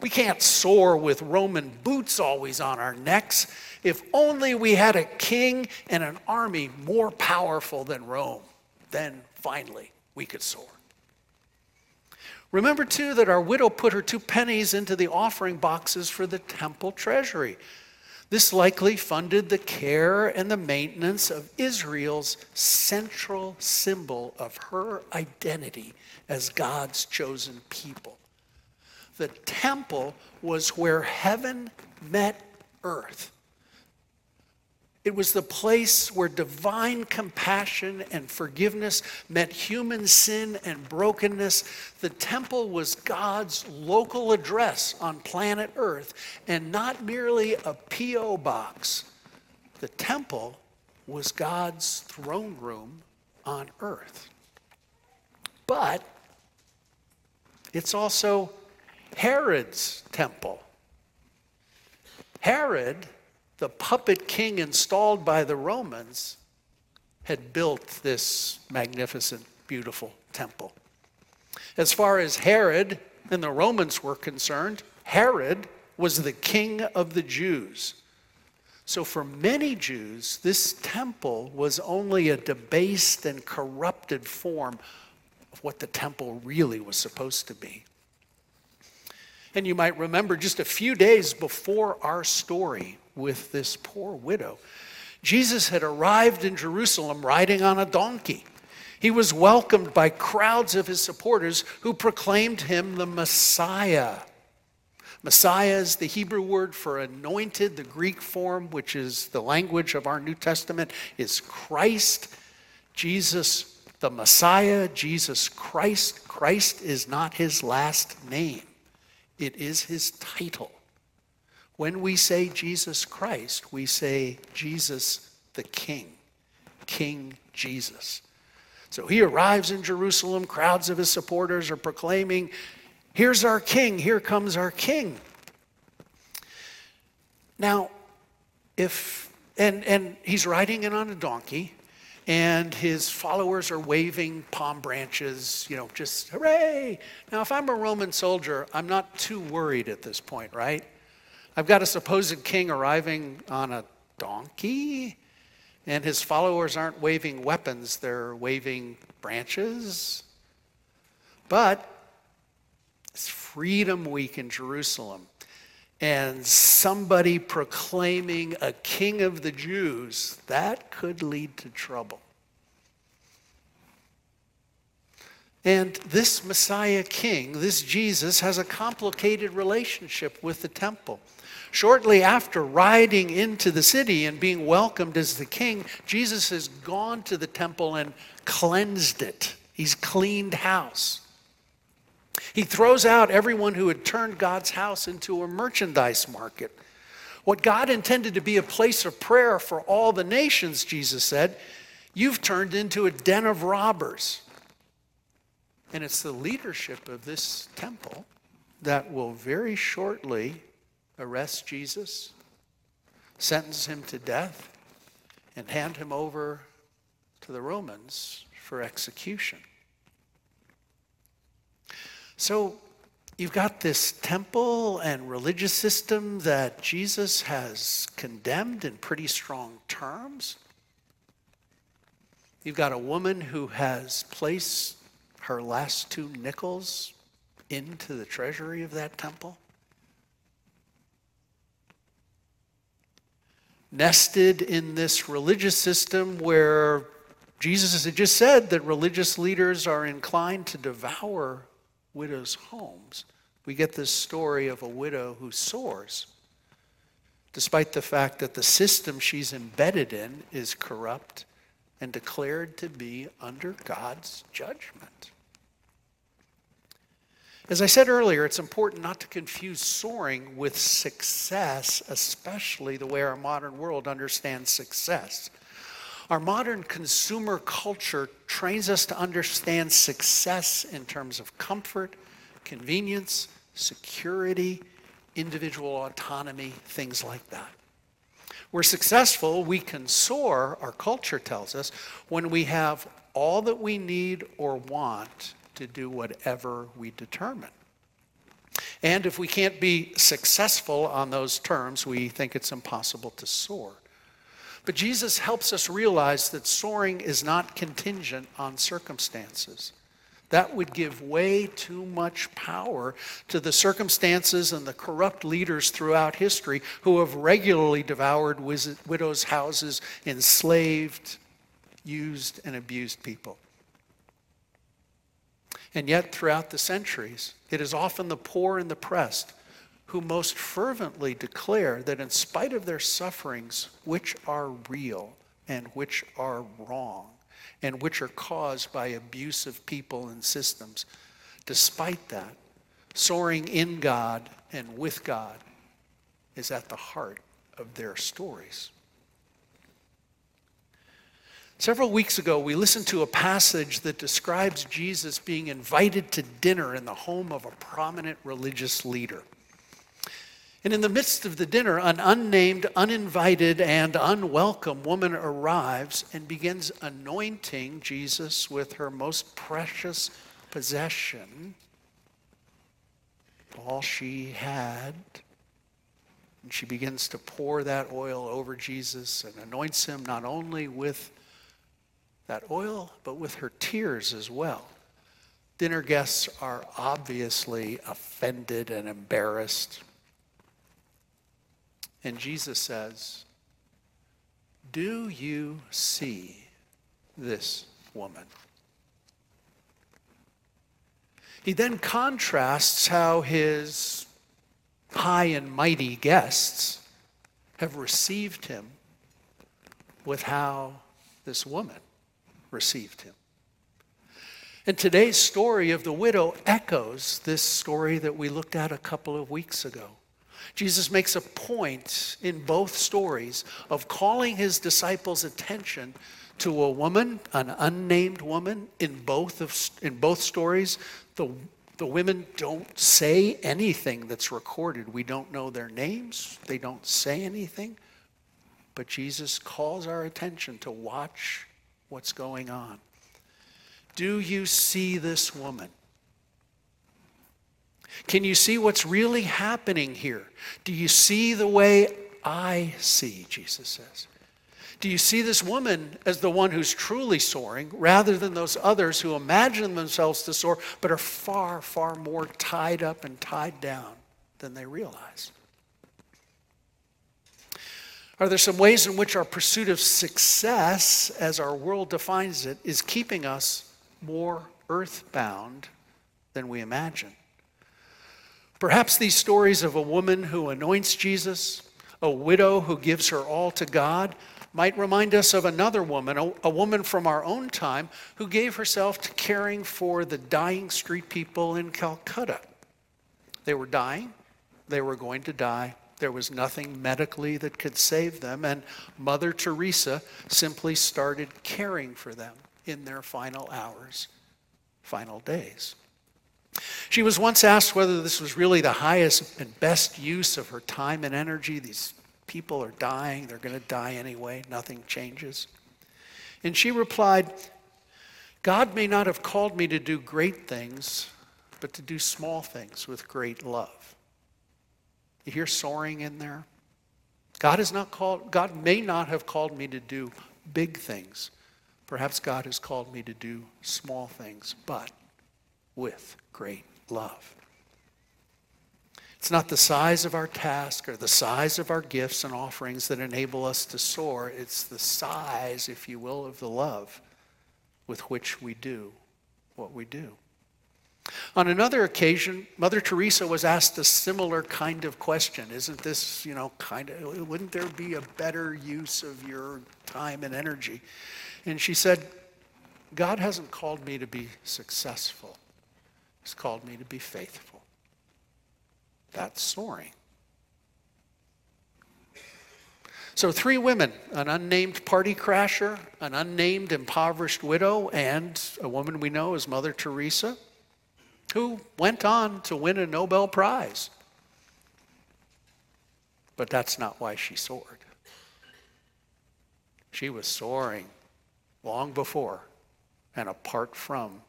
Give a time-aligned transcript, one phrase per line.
[0.00, 3.48] We can't soar with Roman boots always on our necks.
[3.82, 8.42] If only we had a king and an army more powerful than Rome,
[8.90, 10.71] then finally we could soar.
[12.52, 16.38] Remember, too, that our widow put her two pennies into the offering boxes for the
[16.38, 17.56] temple treasury.
[18.28, 25.94] This likely funded the care and the maintenance of Israel's central symbol of her identity
[26.28, 28.18] as God's chosen people.
[29.16, 32.40] The temple was where heaven met
[32.84, 33.30] earth.
[35.04, 41.64] It was the place where divine compassion and forgiveness met human sin and brokenness.
[42.00, 46.14] The temple was God's local address on planet Earth
[46.46, 48.36] and not merely a P.O.
[48.36, 49.04] box.
[49.80, 50.56] The temple
[51.08, 53.02] was God's throne room
[53.44, 54.28] on earth.
[55.66, 56.04] But
[57.72, 58.50] it's also
[59.16, 60.62] Herod's temple.
[62.40, 63.06] Herod
[63.58, 66.36] the puppet king installed by the Romans
[67.24, 70.72] had built this magnificent, beautiful temple.
[71.76, 72.98] As far as Herod
[73.30, 77.94] and the Romans were concerned, Herod was the king of the Jews.
[78.84, 84.78] So, for many Jews, this temple was only a debased and corrupted form
[85.52, 87.84] of what the temple really was supposed to be.
[89.54, 94.58] And you might remember just a few days before our story, with this poor widow.
[95.22, 98.44] Jesus had arrived in Jerusalem riding on a donkey.
[98.98, 104.16] He was welcomed by crowds of his supporters who proclaimed him the Messiah.
[105.22, 107.76] Messiah is the Hebrew word for anointed.
[107.76, 112.34] The Greek form, which is the language of our New Testament, is Christ.
[112.94, 116.26] Jesus, the Messiah, Jesus Christ.
[116.26, 118.62] Christ is not his last name,
[119.42, 120.70] it is his title.
[121.76, 126.12] When we say Jesus Christ, we say Jesus the King,
[126.86, 128.22] King Jesus.
[128.90, 132.50] So he arrives in Jerusalem, crowds of his supporters are proclaiming,
[133.14, 135.20] Here's our King, here comes our King.
[137.58, 137.90] Now,
[138.76, 141.74] if, and, and he's riding in on a donkey,
[142.26, 146.98] and his followers are waving palm branches, you know, just hooray.
[147.32, 150.84] Now, if I'm a Roman soldier, I'm not too worried at this point, right?
[151.56, 153.84] I've got a supposed king arriving on a
[154.18, 155.18] donkey,
[155.86, 160.22] and his followers aren't waving weapons, they're waving branches.
[161.48, 161.88] But
[163.12, 165.26] it's Freedom Week in Jerusalem,
[166.02, 172.18] and somebody proclaiming a king of the Jews, that could lead to trouble.
[175.64, 181.20] And this Messiah King, this Jesus, has a complicated relationship with the temple.
[181.70, 187.22] Shortly after riding into the city and being welcomed as the king, Jesus has gone
[187.22, 188.12] to the temple and
[188.44, 189.54] cleansed it.
[189.72, 191.21] He's cleaned house.
[192.52, 196.76] He throws out everyone who had turned God's house into a merchandise market.
[197.44, 201.56] What God intended to be a place of prayer for all the nations, Jesus said,
[202.14, 204.42] you've turned into a den of robbers.
[205.92, 208.24] And it's the leadership of this temple
[208.80, 210.62] that will very shortly
[211.18, 212.32] arrest Jesus,
[213.38, 214.70] sentence him to death,
[215.54, 216.60] and hand him over
[217.42, 219.58] to the Romans for execution.
[222.42, 222.74] So
[223.38, 230.56] you've got this temple and religious system that Jesus has condemned in pretty strong terms.
[232.64, 234.96] You've got a woman who has placed
[235.42, 237.12] her last two nickels
[237.70, 239.56] into the treasury of that temple.
[243.92, 247.04] nested in this religious system where
[247.60, 251.66] Jesus had just said that religious leaders are inclined to devour
[252.14, 253.24] widows' homes.
[253.64, 256.26] We get this story of a widow who soars,
[257.52, 261.44] despite the fact that the system she's embedded in is corrupt
[262.00, 265.30] and declared to be under God's judgment.
[267.68, 273.22] As I said earlier, it's important not to confuse soaring with success, especially the way
[273.22, 275.48] our modern world understands success.
[276.32, 282.16] Our modern consumer culture trains us to understand success in terms of comfort,
[282.64, 284.82] convenience, security,
[285.36, 287.68] individual autonomy, things like that.
[288.72, 291.90] We're successful, we can soar, our culture tells us,
[292.30, 297.68] when we have all that we need or want to do whatever we determine.
[299.02, 303.92] And if we can't be successful on those terms, we think it's impossible to soar.
[304.84, 309.92] But Jesus helps us realize that soaring is not contingent on circumstances.
[310.50, 313.14] That would give way too much power
[313.48, 320.02] to the circumstances and the corrupt leaders throughout history who have regularly devoured widows' houses,
[320.26, 321.38] enslaved,
[322.04, 323.56] used, and abused people.
[325.94, 329.52] And yet, throughout the centuries, it is often the poor and the pressed
[330.06, 335.34] who most fervently declare that in spite of their sufferings, which are real
[335.68, 337.30] and which are wrong,
[337.82, 341.06] and which are caused by abusive people and systems,
[341.66, 342.56] despite that,
[343.14, 345.58] soaring in God and with God
[346.56, 347.40] is at the heart
[347.78, 348.90] of their stories.
[351.78, 356.94] Several weeks ago, we listened to a passage that describes Jesus being invited to dinner
[356.94, 359.42] in the home of a prominent religious leader.
[360.84, 366.48] And in the midst of the dinner, an unnamed, uninvited, and unwelcome woman arrives and
[366.48, 370.30] begins anointing Jesus with her most precious
[370.72, 371.74] possession,
[373.86, 375.14] all she had.
[376.64, 381.30] And she begins to pour that oil over Jesus and anoints him not only with
[382.48, 384.84] that oil, but with her tears as well.
[385.78, 390.02] Dinner guests are obviously offended and embarrassed.
[392.24, 393.44] And Jesus says,
[394.92, 396.68] Do you see
[397.36, 398.44] this woman?
[401.64, 404.26] He then contrasts how his
[405.12, 407.00] high and mighty guests
[407.78, 408.86] have received him
[410.24, 410.94] with how
[411.44, 412.00] this woman
[412.70, 413.34] received him.
[414.86, 419.40] And today's story of the widow echoes this story that we looked at a couple
[419.40, 420.10] of weeks ago.
[420.74, 426.14] Jesus makes a point in both stories of calling his disciples' attention
[426.58, 428.88] to a woman, an unnamed woman.
[429.00, 430.98] In both, of, in both stories,
[431.36, 431.48] the,
[431.98, 435.12] the women don't say anything that's recorded.
[435.12, 437.98] We don't know their names, they don't say anything.
[438.94, 441.66] But Jesus calls our attention to watch
[442.10, 443.00] what's going on.
[444.14, 445.88] Do you see this woman?
[448.32, 450.48] Can you see what's really happening here?
[450.84, 452.08] Do you see the way
[452.42, 454.26] I see, Jesus says?
[455.00, 459.20] Do you see this woman as the one who's truly soaring rather than those others
[459.20, 464.14] who imagine themselves to soar but are far, far more tied up and tied down
[464.60, 465.52] than they realize?
[468.40, 472.78] Are there some ways in which our pursuit of success, as our world defines it,
[472.82, 473.92] is keeping us
[474.22, 475.88] more earthbound
[476.54, 477.34] than we imagine?
[478.82, 481.82] Perhaps these stories of a woman who anoints Jesus,
[482.20, 484.34] a widow who gives her all to God,
[484.72, 488.74] might remind us of another woman, a, a, woman from our own time, who gave
[488.74, 492.58] herself to caring for the dying street people in Calcutta.
[493.66, 494.34] They were dying,
[494.88, 495.94] they were going to die.
[496.18, 498.82] There was nothing medically that could save them, and
[499.16, 504.26] Mother Teresa simply started caring for them in their final hours,
[505.04, 505.94] final days.
[507.10, 510.80] She was once asked whether this was really the highest and best use of her
[510.80, 511.78] time and energy.
[511.78, 512.14] These
[512.46, 515.68] people are dying, they're going to die anyway, nothing changes.
[516.64, 517.52] And she replied,
[518.62, 521.28] God may not have called me to do great things,
[521.80, 524.14] but to do small things with great love.
[525.44, 526.64] You hear soaring in there?
[527.58, 530.30] God has not called, God may not have called me to do
[530.72, 531.50] big things.
[532.06, 535.10] Perhaps God has called me to do small things, but
[535.96, 537.54] with great love.
[539.38, 543.08] It's not the size of our task or the size of our gifts and offerings
[543.08, 544.52] that enable us to soar.
[544.56, 547.20] It's the size, if you will, of the love
[548.06, 549.12] with which we do
[549.74, 550.36] what we do.
[551.54, 555.70] On another occasion, Mother Teresa was asked a similar kind of question.
[555.70, 560.42] Isn't this, you know, kind of, wouldn't there be a better use of your time
[560.42, 561.00] and energy?
[561.64, 562.26] And she said,
[563.14, 565.56] God hasn't called me to be successful,
[566.42, 567.82] He's called me to be faithful.
[569.32, 570.12] That's soaring.
[573.34, 579.30] So, three women an unnamed party crasher, an unnamed impoverished widow, and a woman we
[579.30, 580.56] know as Mother Teresa,
[581.54, 584.10] who went on to win a Nobel Prize.
[586.56, 587.98] But that's not why she soared.
[590.10, 591.06] She was soaring
[591.82, 592.60] long before
[593.34, 594.42] and apart from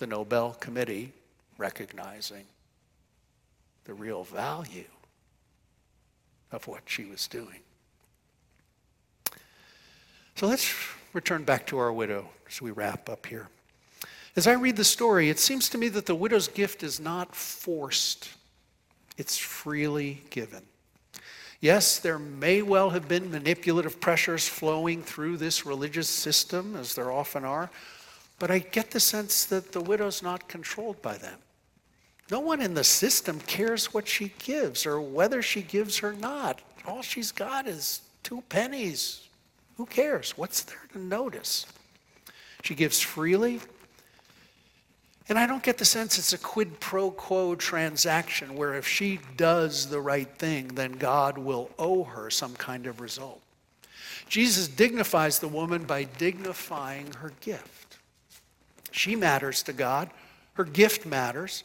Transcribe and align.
the 0.00 0.06
Nobel 0.06 0.52
Committee 0.54 1.12
recognizing 1.58 2.44
the 3.84 3.92
real 3.92 4.24
value 4.24 4.88
of 6.50 6.66
what 6.66 6.80
she 6.86 7.04
was 7.04 7.28
doing. 7.28 7.60
So 10.36 10.46
let's 10.46 10.74
return 11.12 11.44
back 11.44 11.66
to 11.66 11.78
our 11.78 11.92
widow 11.92 12.30
as 12.48 12.62
we 12.62 12.70
wrap 12.70 13.10
up 13.10 13.26
here. 13.26 13.48
As 14.36 14.46
I 14.46 14.54
read 14.54 14.76
the 14.76 14.84
story, 14.84 15.28
it 15.28 15.38
seems 15.38 15.68
to 15.68 15.76
me 15.76 15.88
that 15.88 16.06
the 16.06 16.14
widow's 16.14 16.48
gift 16.48 16.82
is 16.82 16.98
not 16.98 17.34
forced, 17.36 18.30
it's 19.18 19.36
freely 19.36 20.22
given. 20.30 20.62
Yes, 21.60 21.98
there 21.98 22.18
may 22.18 22.62
well 22.62 22.88
have 22.88 23.06
been 23.06 23.30
manipulative 23.30 24.00
pressures 24.00 24.48
flowing 24.48 25.02
through 25.02 25.36
this 25.36 25.66
religious 25.66 26.08
system, 26.08 26.74
as 26.74 26.94
there 26.94 27.12
often 27.12 27.44
are, 27.44 27.68
but 28.40 28.50
I 28.50 28.58
get 28.58 28.90
the 28.90 28.98
sense 28.98 29.44
that 29.44 29.70
the 29.70 29.80
widow's 29.80 30.22
not 30.22 30.48
controlled 30.48 31.00
by 31.02 31.18
them. 31.18 31.38
No 32.30 32.40
one 32.40 32.60
in 32.60 32.74
the 32.74 32.82
system 32.82 33.38
cares 33.40 33.92
what 33.92 34.08
she 34.08 34.32
gives 34.38 34.86
or 34.86 35.00
whether 35.00 35.42
she 35.42 35.62
gives 35.62 36.02
or 36.02 36.14
not. 36.14 36.62
All 36.86 37.02
she's 37.02 37.30
got 37.30 37.68
is 37.68 38.00
two 38.22 38.42
pennies 38.48 39.28
who 39.76 39.86
cares? 39.86 40.36
What's 40.36 40.62
there 40.62 40.86
to 40.92 40.98
notice? 40.98 41.66
She 42.62 42.74
gives 42.74 43.00
freely. 43.00 43.60
And 45.28 45.38
I 45.38 45.46
don't 45.46 45.62
get 45.62 45.78
the 45.78 45.84
sense 45.84 46.18
it's 46.18 46.32
a 46.32 46.38
quid 46.38 46.80
pro 46.80 47.10
quo 47.10 47.54
transaction 47.54 48.56
where 48.56 48.74
if 48.74 48.86
she 48.86 49.20
does 49.36 49.88
the 49.88 50.00
right 50.00 50.28
thing, 50.38 50.68
then 50.68 50.92
God 50.92 51.38
will 51.38 51.70
owe 51.78 52.04
her 52.04 52.30
some 52.30 52.54
kind 52.56 52.86
of 52.86 53.00
result. 53.00 53.40
Jesus 54.28 54.68
dignifies 54.68 55.38
the 55.38 55.48
woman 55.48 55.84
by 55.84 56.04
dignifying 56.04 57.12
her 57.14 57.32
gift. 57.40 57.79
She 58.90 59.16
matters 59.16 59.62
to 59.64 59.72
God, 59.72 60.10
her 60.54 60.64
gift 60.64 61.06
matters. 61.06 61.64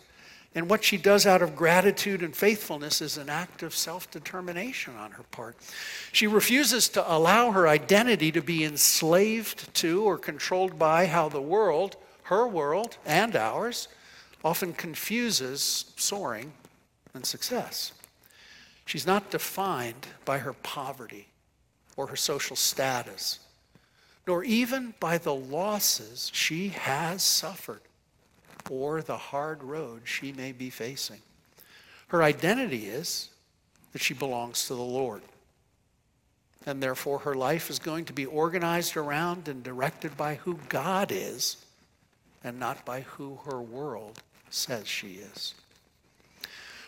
And 0.55 0.69
what 0.69 0.85
she 0.85 0.95
does 0.95 1.25
out 1.25 1.41
of 1.41 1.53
gratitude 1.53 2.23
and 2.23 2.33
faithfulness 2.33 3.01
is 3.01 3.17
an 3.17 3.27
act 3.27 3.61
of 3.61 3.75
self 3.75 4.09
determination 4.09 4.95
on 4.95 5.11
her 5.11 5.23
part. 5.23 5.57
She 6.13 6.27
refuses 6.27 6.87
to 6.89 7.13
allow 7.13 7.51
her 7.51 7.67
identity 7.67 8.31
to 8.31 8.41
be 8.41 8.63
enslaved 8.63 9.73
to 9.75 10.03
or 10.03 10.17
controlled 10.17 10.79
by 10.79 11.07
how 11.07 11.27
the 11.27 11.41
world, 11.41 11.97
her 12.23 12.47
world 12.47 12.97
and 13.05 13.35
ours, 13.35 13.89
often 14.45 14.71
confuses 14.71 15.91
soaring 15.97 16.53
and 17.13 17.25
success. 17.25 17.91
She's 18.85 19.05
not 19.05 19.31
defined 19.31 20.07
by 20.23 20.37
her 20.37 20.53
poverty 20.53 21.27
or 21.97 22.07
her 22.07 22.15
social 22.15 22.55
status, 22.55 23.39
nor 24.27 24.43
even 24.43 24.93
by 24.99 25.17
the 25.17 25.33
losses 25.33 26.31
she 26.33 26.69
has 26.69 27.23
suffered 27.23 27.81
or 28.69 29.01
the 29.01 29.17
hard 29.17 29.63
road 29.63 30.01
she 30.05 30.31
may 30.31 30.51
be 30.51 30.69
facing. 30.69 31.21
Her 32.07 32.23
identity 32.23 32.87
is 32.87 33.29
that 33.93 34.01
she 34.01 34.13
belongs 34.13 34.67
to 34.67 34.75
the 34.75 34.81
Lord. 34.81 35.21
And 36.65 36.81
therefore, 36.81 37.19
her 37.19 37.35
life 37.35 37.69
is 37.69 37.77
going 37.77 38.05
to 38.05 38.13
be 38.13 38.25
organized 38.25 38.97
around 38.97 39.47
and 39.47 39.63
directed 39.63 40.17
by 40.17 40.35
who 40.35 40.59
God 40.67 41.11
is 41.11 41.57
and 42.43 42.59
not 42.59 42.83
by 42.85 43.01
who 43.01 43.39
her 43.45 43.61
world 43.61 44.21
says 44.49 44.87
she 44.87 45.19
is. 45.19 45.53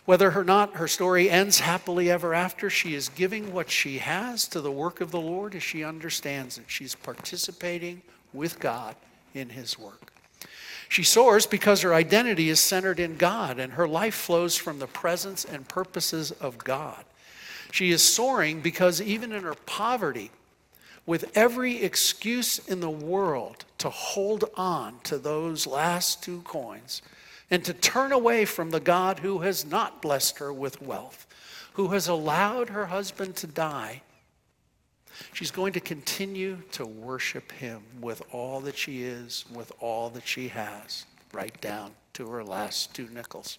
Whether 0.07 0.31
or 0.31 0.45
not 0.45 0.77
her 0.77 0.87
story 0.87 1.29
ends 1.29 1.59
happily 1.59 2.09
ever 2.09 2.33
after, 2.33 2.69
she 2.69 2.95
is 2.95 3.09
giving 3.09 3.51
what 3.51 3.69
she 3.69 3.97
has 3.97 4.47
to 4.47 4.61
the 4.61 4.71
work 4.71 5.01
of 5.01 5.11
the 5.11 5.19
Lord 5.19 5.53
as 5.53 5.63
she 5.63 5.83
understands 5.83 6.57
it. 6.57 6.63
She's 6.67 6.95
participating 6.95 8.01
with 8.31 8.57
God 8.57 8.95
in 9.33 9.49
His 9.49 9.77
work. 9.77 10.13
She 10.87 11.03
soars 11.03 11.45
because 11.45 11.81
her 11.81 11.93
identity 11.93 12.47
is 12.47 12.61
centered 12.61 13.01
in 13.01 13.17
God 13.17 13.59
and 13.59 13.73
her 13.73 13.85
life 13.85 14.15
flows 14.15 14.55
from 14.55 14.79
the 14.79 14.87
presence 14.87 15.43
and 15.43 15.67
purposes 15.67 16.31
of 16.31 16.57
God. 16.57 17.03
She 17.73 17.91
is 17.91 18.01
soaring 18.01 18.61
because 18.61 19.01
even 19.01 19.33
in 19.33 19.43
her 19.43 19.55
poverty, 19.55 20.31
with 21.05 21.35
every 21.35 21.83
excuse 21.83 22.59
in 22.59 22.79
the 22.79 22.89
world 22.89 23.65
to 23.79 23.89
hold 23.89 24.45
on 24.55 24.99
to 25.03 25.17
those 25.17 25.67
last 25.67 26.23
two 26.23 26.43
coins 26.43 27.01
and 27.49 27.63
to 27.65 27.73
turn 27.73 28.11
away 28.11 28.45
from 28.45 28.71
the 28.71 28.79
God 28.79 29.19
who 29.19 29.39
has 29.39 29.65
not 29.65 30.01
blessed 30.01 30.39
her 30.39 30.51
with 30.51 30.81
wealth, 30.81 31.25
who 31.73 31.89
has 31.89 32.07
allowed 32.07 32.69
her 32.69 32.87
husband 32.87 33.35
to 33.37 33.47
die 33.47 34.01
She's 35.33 35.51
going 35.51 35.73
to 35.73 35.79
continue 35.79 36.57
to 36.73 36.85
worship 36.85 37.51
him 37.51 37.81
with 38.01 38.21
all 38.31 38.61
that 38.61 38.77
she 38.77 39.03
is, 39.03 39.45
with 39.53 39.71
all 39.79 40.09
that 40.11 40.27
she 40.27 40.49
has, 40.49 41.05
right 41.33 41.59
down 41.61 41.91
to 42.13 42.27
her 42.29 42.43
last 42.43 42.93
two 42.93 43.07
nickels. 43.09 43.57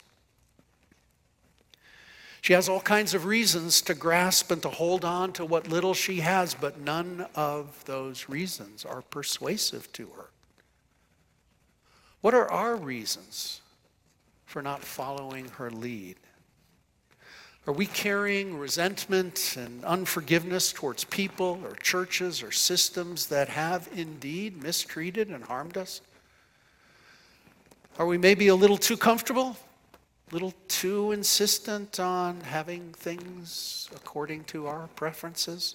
She 2.40 2.52
has 2.52 2.68
all 2.68 2.80
kinds 2.80 3.14
of 3.14 3.24
reasons 3.24 3.82
to 3.82 3.94
grasp 3.94 4.50
and 4.50 4.62
to 4.62 4.68
hold 4.68 5.04
on 5.04 5.32
to 5.32 5.44
what 5.44 5.68
little 5.68 5.94
she 5.94 6.20
has, 6.20 6.54
but 6.54 6.80
none 6.80 7.26
of 7.34 7.84
those 7.84 8.28
reasons 8.28 8.84
are 8.84 9.02
persuasive 9.02 9.92
to 9.94 10.06
her. 10.16 10.30
What 12.20 12.34
are 12.34 12.50
our 12.50 12.76
reasons 12.76 13.60
for 14.48 14.62
not 14.62 14.82
following 14.82 15.46
her 15.50 15.70
lead? 15.70 16.16
Are 17.66 17.72
we 17.72 17.84
carrying 17.84 18.56
resentment 18.56 19.56
and 19.58 19.84
unforgiveness 19.84 20.72
towards 20.72 21.04
people 21.04 21.60
or 21.62 21.74
churches 21.74 22.42
or 22.42 22.50
systems 22.50 23.26
that 23.26 23.50
have 23.50 23.90
indeed 23.94 24.62
mistreated 24.62 25.28
and 25.28 25.44
harmed 25.44 25.76
us? 25.76 26.00
Are 27.98 28.06
we 28.06 28.16
maybe 28.16 28.48
a 28.48 28.54
little 28.54 28.78
too 28.78 28.96
comfortable, 28.96 29.54
a 30.30 30.32
little 30.32 30.54
too 30.66 31.12
insistent 31.12 32.00
on 32.00 32.40
having 32.40 32.94
things 32.94 33.90
according 33.94 34.44
to 34.44 34.66
our 34.66 34.88
preferences? 34.96 35.74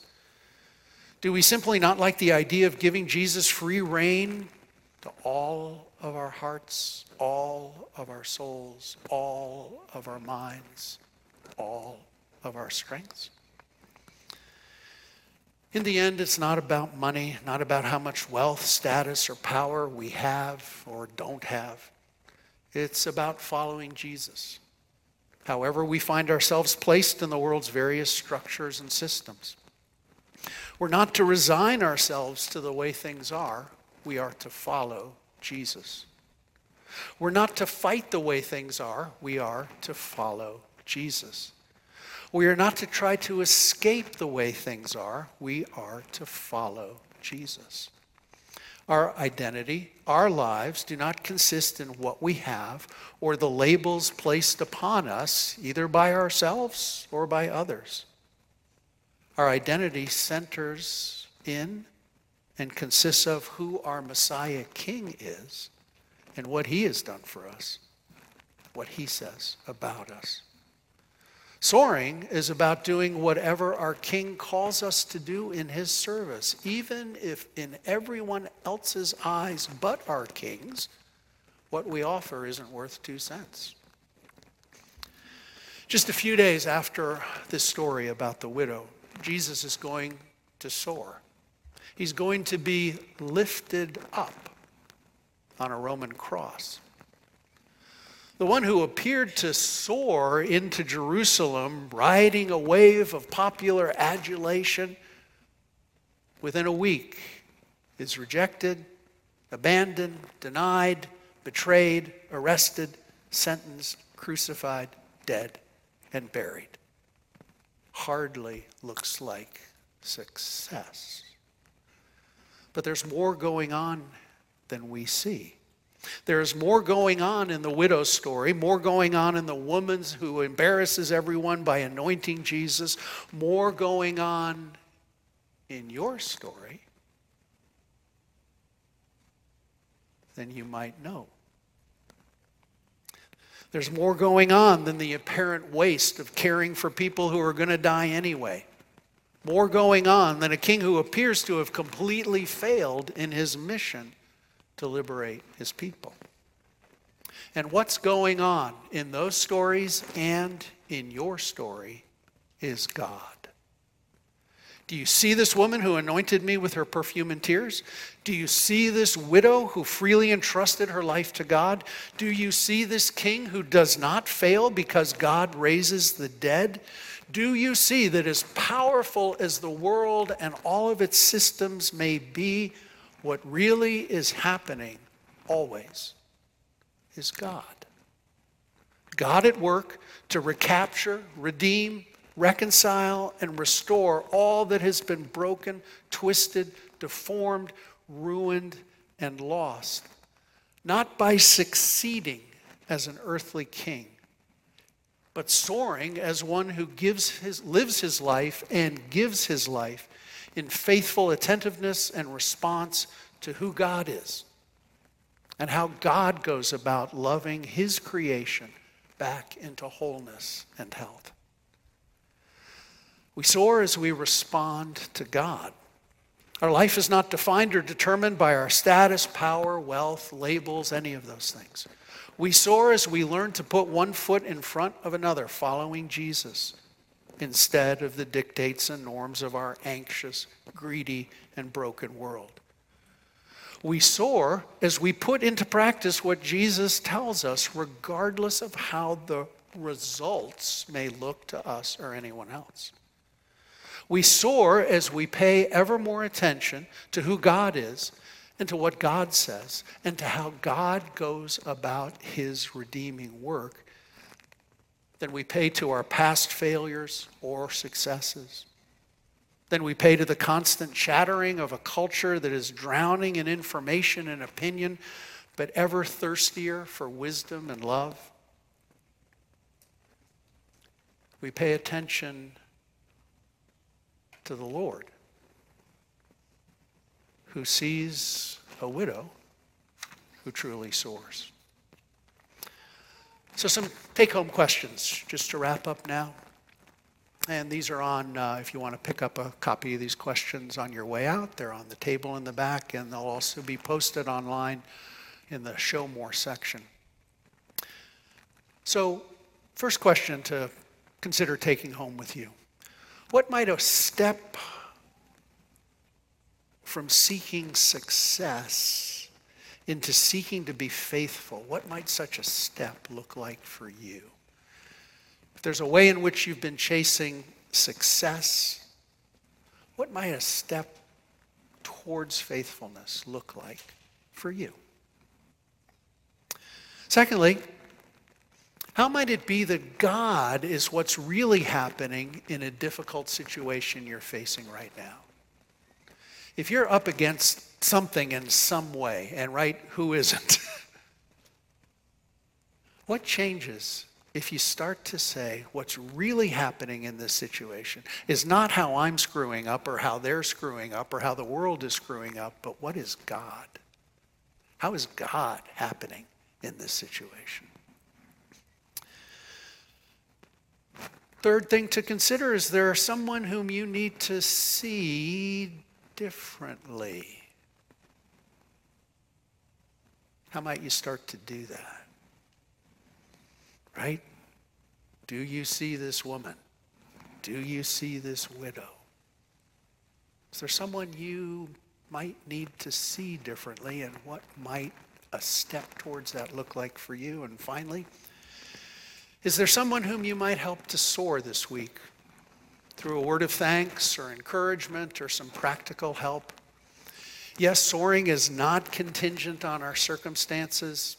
Do 1.22 1.32
we 1.32 1.44
simply 1.44 1.78
not 1.78 2.00
like 2.00 2.18
the 2.18 2.32
idea 2.32 2.66
of 2.66 2.80
giving 2.80 3.06
Jesus 3.06 3.48
free 3.48 3.82
reign 3.82 4.50
to 5.02 5.12
all 5.24 5.92
of 6.04 6.16
our 6.16 6.30
hearts, 6.30 7.06
all 7.18 7.90
of 7.98 8.12
our 8.12 8.24
souls, 8.24 8.98
all 9.10 9.86
of 9.96 10.08
our 10.08 10.20
minds? 10.20 11.00
all 11.58 12.00
of 12.44 12.56
our 12.56 12.70
strengths. 12.70 13.30
In 15.72 15.84
the 15.84 15.98
end, 15.98 16.22
it's 16.22 16.38
not 16.38 16.58
about 16.58 16.98
money, 16.98 17.38
not 17.46 17.62
about 17.62 17.86
how 17.86 17.98
much 17.98 18.30
wealth, 18.30 18.64
status, 18.64 19.30
or 19.30 19.36
power 19.36 19.88
we 19.88 20.10
have 20.10 20.84
or 20.86 21.10
don't 21.16 21.44
have. 21.46 21.90
It's 22.74 23.08
about 23.08 23.42
following 23.42 23.94
Jesus. 23.94 24.60
However, 25.46 25.84
we 25.84 26.00
find 26.00 26.30
ourselves 26.30 26.76
placed 26.76 27.22
in 27.22 27.30
the 27.30 27.40
world's 27.40 27.70
various 27.70 28.10
structures 28.10 28.80
and 28.80 28.92
systems. 28.92 29.58
We're 30.78 30.90
not 30.90 31.16
to 31.16 31.24
resign 31.24 31.82
ourselves 31.82 32.48
to 32.48 32.62
the 32.62 32.74
way 32.74 32.92
things 32.92 33.32
are, 33.32 33.68
we 34.06 34.18
are 34.18 34.34
to 34.40 34.50
follow 34.50 35.14
Jesus. 35.44 36.08
We're 37.20 37.30
not 37.30 37.56
to 37.58 37.68
fight 37.68 38.10
the 38.10 38.20
way 38.20 38.42
things 38.42 38.80
are, 38.80 39.12
we 39.22 39.38
are 39.38 39.70
to 39.82 39.94
follow 39.94 40.62
Jesus. 40.86 41.52
We 42.32 42.48
are 42.48 42.56
not 42.56 42.78
to 42.78 42.88
try 42.88 43.16
to 43.18 43.42
escape 43.42 44.16
the 44.16 44.28
way 44.28 44.52
things 44.52 44.96
are, 44.96 45.30
we 45.40 45.66
are 45.78 46.02
to 46.14 46.26
follow 46.26 47.02
Jesus. 47.22 47.92
Our 48.90 49.16
identity, 49.18 49.94
our 50.08 50.30
lives 50.30 50.84
do 50.84 50.98
not 50.98 51.24
consist 51.24 51.80
in 51.80 51.90
what 51.90 52.22
we 52.22 52.34
have 52.36 52.88
or 53.22 53.38
the 53.38 53.50
labels 53.50 54.10
placed 54.10 54.60
upon 54.60 55.08
us, 55.08 55.58
either 55.62 55.88
by 55.88 56.14
ourselves 56.14 57.08
or 57.12 57.26
by 57.28 57.48
others. 57.48 58.06
Our 59.38 59.50
identity 59.50 60.08
centers 60.08 61.28
in 61.46 61.86
and 62.58 62.76
consists 62.76 63.26
of 63.26 63.48
who 63.48 63.82
our 63.82 64.02
Messiah 64.02 64.66
King 64.74 65.16
is 65.20 65.70
and 66.38 66.48
what 66.48 66.68
he 66.68 66.84
has 66.84 67.02
done 67.02 67.20
for 67.20 67.48
us, 67.48 67.80
what 68.74 68.88
he 68.88 69.06
says 69.06 69.58
about 69.68 70.12
us. 70.12 70.42
Soaring 71.60 72.28
is 72.30 72.50
about 72.50 72.84
doing 72.84 73.22
whatever 73.22 73.74
our 73.74 73.94
King 73.94 74.36
calls 74.36 74.84
us 74.84 75.06
to 75.06 75.18
do 75.18 75.52
in 75.52 75.70
his 75.70 75.90
service, 75.92 76.58
even 76.66 77.18
if 77.22 77.48
in 77.56 77.78
everyone 77.86 78.50
else's 78.66 79.16
eyes 79.24 79.70
but 79.80 80.02
our 80.10 80.26
King's, 80.26 80.90
what 81.70 81.88
we 81.88 82.04
offer 82.04 82.46
isn't 82.46 82.70
worth 82.70 83.02
two 83.02 83.18
cents. 83.18 83.76
Just 85.88 86.10
a 86.10 86.14
few 86.14 86.36
days 86.36 86.68
after 86.68 87.24
this 87.50 87.64
story 87.64 88.10
about 88.10 88.42
the 88.42 88.50
widow, 88.50 88.86
Jesus 89.22 89.64
is 89.64 89.78
going 89.78 90.18
to 90.60 90.70
soar. 90.70 91.23
He's 91.96 92.14
going 92.14 92.44
to 92.46 92.58
be 92.58 92.96
lifted 93.20 94.00
up 94.12 94.50
on 95.60 95.72
a 95.72 95.78
Roman 95.78 96.12
cross. 96.12 96.80
The 98.40 98.46
one 98.46 98.64
who 98.64 98.82
appeared 98.82 99.36
to 99.38 99.54
soar 99.54 100.42
into 100.42 100.84
Jerusalem, 100.84 101.90
riding 101.94 102.50
a 102.50 102.58
wave 102.58 103.14
of 103.14 103.30
popular 103.30 103.94
adulation, 103.96 104.98
within 106.42 106.66
a 106.66 106.72
week 106.72 107.20
is 107.98 108.18
rejected, 108.18 108.84
abandoned, 109.52 110.20
denied, 110.40 111.08
betrayed, 111.44 112.12
arrested, 112.32 112.90
sentenced, 113.32 113.98
crucified, 114.16 114.90
dead, 115.26 115.60
and 116.12 116.32
buried. 116.32 116.68
Hardly 117.92 118.66
looks 118.82 119.22
like 119.22 119.62
success. 120.02 121.23
But 122.74 122.84
there's 122.84 123.06
more 123.06 123.36
going 123.36 123.72
on 123.72 124.04
than 124.68 124.90
we 124.90 125.06
see. 125.06 125.56
There's 126.26 126.54
more 126.54 126.82
going 126.82 127.22
on 127.22 127.50
in 127.50 127.62
the 127.62 127.70
widow's 127.70 128.12
story, 128.12 128.52
more 128.52 128.78
going 128.78 129.16
on 129.16 129.38
in 129.38 129.46
the 129.46 129.56
woman 129.56 130.04
who 130.20 130.42
embarrasses 130.42 131.12
everyone 131.12 131.64
by 131.64 131.80
anointing 131.80 132.44
Jesus, 132.44 132.98
more 133.32 133.72
going 133.72 134.20
on 134.20 134.72
in 135.70 135.90
your 135.90 136.20
story 136.20 136.82
than 140.36 140.52
you 140.52 140.66
might 140.66 141.02
know. 141.02 141.28
There's 143.72 143.92
more 143.92 144.14
going 144.14 144.52
on 144.52 144.84
than 144.84 144.98
the 144.98 145.14
apparent 145.14 145.72
waste 145.72 146.20
of 146.20 146.36
caring 146.36 146.76
for 146.76 146.90
people 146.90 147.30
who 147.30 147.40
are 147.40 147.54
going 147.54 147.70
to 147.70 147.78
die 147.78 148.10
anyway. 148.10 148.66
More 149.46 149.68
going 149.68 150.08
on 150.08 150.40
than 150.40 150.52
a 150.52 150.58
king 150.58 150.82
who 150.82 150.98
appears 150.98 151.44
to 151.44 151.58
have 151.58 151.74
completely 151.74 152.46
failed 152.46 153.12
in 153.16 153.32
his 153.32 153.58
mission 153.58 154.14
to 154.78 154.88
liberate 154.88 155.44
his 155.58 155.72
people. 155.72 156.14
And 157.56 157.72
what's 157.72 157.98
going 157.98 158.40
on 158.40 158.74
in 158.92 159.12
those 159.12 159.36
stories 159.36 160.04
and 160.16 160.66
in 160.90 161.12
your 161.12 161.38
story 161.38 162.04
is 162.62 162.88
God. 162.88 163.20
Do 164.88 164.98
you 164.98 165.06
see 165.06 165.34
this 165.34 165.56
woman 165.56 165.82
who 165.82 165.96
anointed 165.96 166.44
me 166.44 166.58
with 166.58 166.74
her 166.74 166.86
perfume 166.86 167.32
and 167.32 167.42
tears? 167.42 167.84
Do 168.24 168.34
you 168.34 168.48
see 168.48 168.90
this 168.90 169.16
widow 169.16 169.68
who 169.68 169.84
freely 169.84 170.32
entrusted 170.32 170.90
her 170.90 171.02
life 171.02 171.32
to 171.34 171.44
God? 171.44 171.84
Do 172.18 172.30
you 172.30 172.52
see 172.52 172.84
this 172.84 173.10
king 173.10 173.48
who 173.48 173.64
does 173.64 173.98
not 173.98 174.28
fail 174.28 174.70
because 174.70 175.14
God 175.14 175.56
raises 175.56 176.14
the 176.14 176.30
dead? 176.30 176.82
Do 177.32 177.54
you 177.54 177.76
see 177.76 178.08
that 178.10 178.28
as 178.28 178.44
powerful 178.56 179.36
as 179.40 179.60
the 179.60 179.70
world 179.70 180.34
and 180.40 180.54
all 180.64 180.90
of 180.90 181.02
its 181.02 181.18
systems 181.18 181.94
may 181.94 182.20
be, 182.20 182.74
what 183.22 183.40
really 183.44 184.02
is 184.02 184.32
happening 184.32 184.98
always 185.48 186.14
is 187.16 187.32
God? 187.32 187.64
God 189.16 189.46
at 189.46 189.60
work 189.60 190.00
to 190.30 190.40
recapture, 190.40 191.24
redeem, 191.38 192.06
reconcile, 192.36 193.34
and 193.42 193.60
restore 193.60 194.24
all 194.32 194.66
that 194.66 194.82
has 194.82 195.02
been 195.02 195.24
broken, 195.24 195.82
twisted, 196.10 196.72
deformed, 197.00 197.72
ruined, 198.10 198.78
and 199.20 199.40
lost. 199.40 200.08
Not 200.84 201.18
by 201.18 201.38
succeeding 201.38 202.42
as 202.90 203.08
an 203.08 203.20
earthly 203.24 203.66
king, 203.66 204.08
but 205.34 205.50
soaring 205.50 206.20
as 206.20 206.44
one 206.44 206.70
who 206.70 206.86
gives 206.86 207.40
his, 207.40 207.64
lives 207.64 208.02
his 208.02 208.22
life 208.22 208.64
and 208.70 209.10
gives 209.10 209.46
his 209.46 209.68
life 209.68 210.08
in 210.56 210.68
faithful 210.68 211.32
attentiveness 211.32 212.10
and 212.10 212.34
response 212.34 213.08
to 213.42 213.54
who 213.54 213.74
God 213.74 214.08
is 214.08 214.46
and 215.60 215.70
how 215.70 215.92
God 216.00 216.44
goes 216.44 216.74
about 216.74 217.16
loving 217.16 217.64
his 217.64 218.00
creation 218.00 218.70
back 219.18 219.58
into 219.58 219.88
wholeness 219.88 220.66
and 220.78 220.94
health. 220.94 221.32
We 223.36 223.44
soar 223.44 223.82
as 223.82 223.98
we 223.98 224.12
respond 224.12 224.96
to 225.16 225.24
God. 225.24 225.74
Our 226.62 226.72
life 226.72 226.98
is 226.98 227.10
not 227.10 227.30
defined 227.30 227.76
or 227.76 227.82
determined 227.82 228.38
by 228.38 228.56
our 228.56 228.70
status, 228.70 229.28
power, 229.28 229.80
wealth, 229.80 230.32
labels, 230.32 230.92
any 230.92 231.14
of 231.14 231.26
those 231.26 231.52
things. 231.52 231.88
We 232.38 232.52
soar 232.52 232.92
as 232.92 233.08
we 233.08 233.24
learn 233.24 233.52
to 233.54 233.64
put 233.64 233.88
one 233.88 234.14
foot 234.14 234.44
in 234.44 234.62
front 234.62 234.96
of 235.04 235.14
another, 235.14 235.48
following 235.48 236.08
Jesus, 236.08 236.74
instead 237.40 238.02
of 238.02 238.16
the 238.16 238.26
dictates 238.26 238.90
and 238.90 239.06
norms 239.06 239.42
of 239.42 239.56
our 239.56 239.78
anxious, 239.86 240.48
greedy, 240.76 241.30
and 241.56 241.72
broken 241.72 242.18
world. 242.18 242.52
We 243.84 244.00
soar 244.00 244.64
as 244.82 245.02
we 245.02 245.12
put 245.12 245.44
into 245.44 245.66
practice 245.66 246.24
what 246.24 246.42
Jesus 246.42 247.00
tells 247.00 247.44
us, 247.44 247.76
regardless 247.76 248.62
of 248.62 248.76
how 248.76 249.20
the 249.26 249.46
results 249.76 250.88
may 250.90 251.10
look 251.10 251.46
to 251.48 251.68
us 251.68 251.98
or 252.00 252.14
anyone 252.14 252.50
else. 252.50 252.94
We 254.08 254.22
soar 254.22 254.80
as 254.80 255.12
we 255.12 255.28
pay 255.28 255.66
ever 255.68 256.00
more 256.00 256.24
attention 256.24 256.88
to 257.12 257.22
who 257.22 257.38
God 257.38 257.76
is 257.76 258.12
and 258.60 258.70
to 258.70 258.76
what 258.76 259.00
God 259.00 259.34
says 259.34 259.84
and 260.06 260.18
to 260.18 260.26
how 260.26 260.54
God 260.62 261.04
goes 261.16 261.60
about 261.66 262.22
his 262.22 262.76
redeeming 262.76 263.42
work 263.42 263.86
than 265.20 265.32
we 265.32 265.44
pay 265.44 265.70
to 265.70 265.90
our 265.90 266.04
past 266.04 266.52
failures 266.52 267.30
or 267.42 267.70
successes. 267.70 268.66
Than 269.70 269.84
we 269.84 269.94
pay 269.94 270.16
to 270.16 270.26
the 270.26 270.36
constant 270.36 270.94
chattering 270.94 271.60
of 271.60 271.72
a 271.72 271.78
culture 271.78 272.40
that 272.40 272.52
is 272.52 272.70
drowning 272.72 273.38
in 273.38 273.48
information 273.48 274.28
and 274.28 274.44
opinion, 274.44 275.00
but 275.56 275.72
ever 275.76 276.04
thirstier 276.04 276.86
for 276.86 277.10
wisdom 277.10 277.70
and 277.70 277.84
love. 277.84 278.20
We 281.42 281.52
pay 281.52 281.74
attention 281.74 282.54
to 284.44 284.56
the 284.56 284.66
Lord, 284.66 285.06
who 287.54 287.64
sees 287.64 288.60
a 288.82 288.88
widow 288.88 289.30
who 290.44 290.52
truly 290.52 290.92
soars. 290.92 291.52
So, 293.56 293.68
some 293.68 293.88
take 294.16 294.32
home 294.32 294.50
questions 294.50 295.24
just 295.28 295.52
to 295.52 295.60
wrap 295.60 295.88
up 295.88 296.08
now. 296.08 296.34
And 297.50 297.70
these 297.70 297.90
are 297.90 298.02
on, 298.02 298.38
uh, 298.38 298.58
if 298.60 298.74
you 298.74 298.80
want 298.80 298.94
to 298.96 299.00
pick 299.00 299.22
up 299.22 299.38
a 299.38 299.54
copy 299.60 299.94
of 299.94 300.00
these 300.00 300.16
questions 300.16 300.78
on 300.78 300.92
your 300.92 301.06
way 301.06 301.28
out, 301.28 301.56
they're 301.58 301.74
on 301.74 301.88
the 301.90 301.96
table 301.98 302.38
in 302.38 302.44
the 302.44 302.54
back, 302.54 302.94
and 302.94 303.12
they'll 303.12 303.20
also 303.20 303.62
be 303.62 303.78
posted 303.78 304.28
online 304.28 304.82
in 305.50 305.64
the 305.64 305.76
Show 305.78 306.08
More 306.08 306.34
section. 306.34 306.82
So, 308.86 309.22
first 309.76 310.00
question 310.00 310.42
to 310.44 310.70
consider 311.22 311.56
taking 311.58 311.92
home 311.92 312.18
with 312.18 312.36
you 312.36 312.50
what 313.32 313.50
might 313.50 313.70
a 313.70 313.80
step 313.80 314.58
from 316.84 317.10
seeking 317.10 317.74
success 317.74 319.28
into 319.88 320.14
seeking 320.14 320.66
to 320.66 320.74
be 320.74 320.88
faithful, 320.88 321.64
what 321.68 321.88
might 321.90 322.08
such 322.08 322.40
a 322.40 322.44
step 322.44 323.08
look 323.10 323.36
like 323.36 323.64
for 323.64 323.90
you? 323.90 324.22
If 325.56 325.62
there's 325.62 325.82
a 325.82 325.86
way 325.86 326.10
in 326.10 326.22
which 326.22 326.48
you've 326.48 326.62
been 326.62 326.78
chasing 326.78 327.44
success, 327.72 328.86
what 329.96 330.12
might 330.12 330.28
a 330.28 330.42
step 330.42 330.98
towards 331.84 332.40
faithfulness 332.40 333.28
look 333.28 333.56
like 333.56 333.94
for 334.32 334.52
you? 334.52 334.74
Secondly, 337.10 337.58
how 338.94 339.10
might 339.10 339.30
it 339.30 339.46
be 339.46 339.64
that 339.66 339.98
God 339.98 340.64
is 340.64 340.92
what's 340.92 341.18
really 341.18 341.62
happening 341.62 342.42
in 342.48 342.64
a 342.64 342.72
difficult 342.72 343.28
situation 343.28 344.08
you're 344.08 344.20
facing 344.20 344.70
right 344.70 344.92
now? 344.96 345.23
If 346.56 346.70
you're 346.70 346.92
up 346.92 347.08
against 347.08 347.84
something 347.84 348.32
in 348.32 348.50
some 348.50 348.94
way, 348.94 349.32
and 349.36 349.54
right, 349.54 349.80
who 349.90 350.14
isn't? 350.14 350.60
what 353.08 353.24
changes 353.24 354.06
if 354.34 354.52
you 354.52 354.58
start 354.58 355.06
to 355.06 355.20
say 355.20 355.66
what's 355.74 355.98
really 355.98 356.48
happening 356.48 357.04
in 357.04 357.18
this 357.18 357.34
situation 357.34 358.04
is 358.28 358.46
not 358.46 358.72
how 358.72 358.96
I'm 358.96 359.18
screwing 359.18 359.68
up 359.68 359.88
or 359.88 359.98
how 359.98 360.18
they're 360.18 360.44
screwing 360.44 360.94
up 360.94 361.14
or 361.14 361.20
how 361.20 361.36
the 361.36 361.44
world 361.44 361.84
is 361.84 361.94
screwing 361.94 362.38
up, 362.40 362.56
but 362.62 362.82
what 362.82 362.98
is 362.98 363.16
God? 363.28 363.68
How 364.78 364.94
is 364.96 365.06
God 365.06 365.62
happening 365.76 366.26
in 366.64 366.78
this 366.78 366.92
situation? 366.92 367.68
Third 371.44 371.70
thing 371.70 371.88
to 371.90 372.02
consider 372.02 372.54
is 372.54 372.70
there 372.70 372.96
someone 372.96 373.44
whom 373.44 373.70
you 373.70 373.86
need 373.86 374.20
to 374.22 374.42
see 374.42 375.83
differently. 376.16 377.42
How 380.50 380.62
might 380.62 380.82
you 380.82 380.90
start 380.90 381.26
to 381.28 381.38
do 381.38 381.66
that? 381.66 382.06
Right? 383.98 384.22
Do 385.28 385.36
you 385.36 385.66
see 385.66 385.96
this 385.96 386.24
woman? 386.24 386.56
Do 387.42 387.60
you 387.60 387.84
see 387.84 388.20
this 388.20 388.50
widow? 388.52 388.90
Is 390.52 390.60
there 390.60 390.70
someone 390.70 391.10
you 391.18 391.68
might 392.10 392.36
need 392.48 392.70
to 392.80 392.92
see 392.92 393.38
differently, 393.38 394.04
and 394.04 394.14
what 394.24 394.42
might 394.62 394.94
a 395.32 395.42
step 395.42 395.98
towards 395.98 396.32
that 396.34 396.56
look 396.56 396.76
like 396.76 396.98
for 396.98 397.16
you? 397.16 397.44
And 397.44 397.60
finally, 397.60 398.06
is 399.44 399.56
there 399.56 399.68
someone 399.68 400.04
whom 400.04 400.24
you 400.24 400.36
might 400.36 400.60
help 400.60 400.86
to 400.88 400.98
soar 400.98 401.42
this 401.42 401.70
week 401.70 402.00
through 402.98 403.20
a 403.20 403.22
word 403.22 403.42
of 403.42 403.52
thanks 403.52 404.18
or 404.18 404.32
encouragement 404.32 405.22
or 405.22 405.30
some 405.30 405.50
practical 405.50 406.14
help? 406.14 406.54
Yes, 407.58 407.80
soaring 407.80 408.28
is 408.28 408.50
not 408.50 408.92
contingent 408.92 409.64
on 409.64 409.84
our 409.84 409.96
circumstances. 409.96 411.18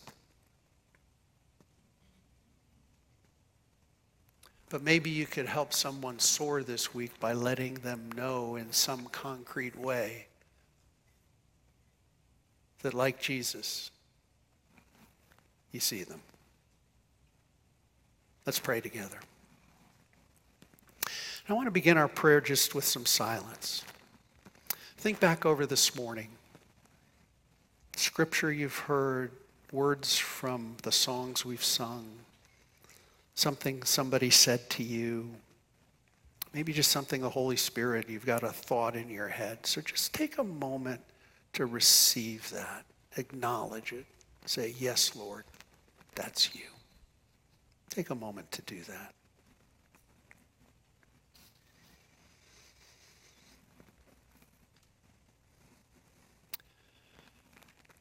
But 4.69 4.83
maybe 4.83 5.11
you 5.11 5.27
could 5.27 5.47
help 5.47 5.73
someone 5.73 6.19
soar 6.19 6.65
this 6.65 6.93
week 6.93 7.21
by 7.21 7.33
letting 7.33 7.75
them 7.75 8.11
know 8.17 8.57
in 8.57 8.73
some 8.73 9.07
concrete 9.13 9.77
way 9.77 10.27
that, 12.83 12.93
like 12.93 13.21
Jesus, 13.21 13.93
you 15.71 15.79
see 15.81 16.03
them. 16.03 16.21
Let's 18.45 18.59
pray 18.59 18.81
together. 18.81 19.19
I 21.47 21.53
want 21.53 21.67
to 21.67 21.71
begin 21.71 21.99
our 21.99 22.09
prayer 22.09 22.41
just 22.41 22.75
with 22.75 22.85
some 22.85 23.05
silence. 23.05 23.85
Think 24.97 25.21
back 25.21 25.45
over 25.45 25.67
this 25.67 25.95
morning. 25.95 26.29
Scripture 27.97 28.51
you've 28.51 28.79
heard, 28.79 29.31
words 29.71 30.17
from 30.17 30.77
the 30.85 30.91
songs 30.91 31.45
we've 31.45 31.63
sung, 31.63 32.07
something 33.35 33.83
somebody 33.83 34.31
said 34.31 34.71
to 34.71 34.83
you, 34.83 35.29
maybe 36.55 36.73
just 36.73 36.91
something 36.91 37.21
the 37.21 37.29
Holy 37.29 37.57
Spirit, 37.57 38.09
you've 38.09 38.25
got 38.25 38.43
a 38.43 38.49
thought 38.49 38.97
in 38.97 39.11
your 39.11 39.29
head. 39.29 39.67
So 39.67 39.83
just 39.83 40.15
take 40.15 40.39
a 40.39 40.45
moment 40.45 41.03
to 41.53 41.67
receive 41.67 42.49
that, 42.53 42.87
acknowledge 43.19 43.93
it, 43.93 44.07
say, 44.47 44.75
Yes, 44.79 45.15
Lord, 45.15 45.45
that's 46.15 46.55
you. 46.55 46.63
Take 47.91 48.09
a 48.09 48.15
moment 48.15 48.51
to 48.53 48.63
do 48.63 48.81
that. 48.85 49.15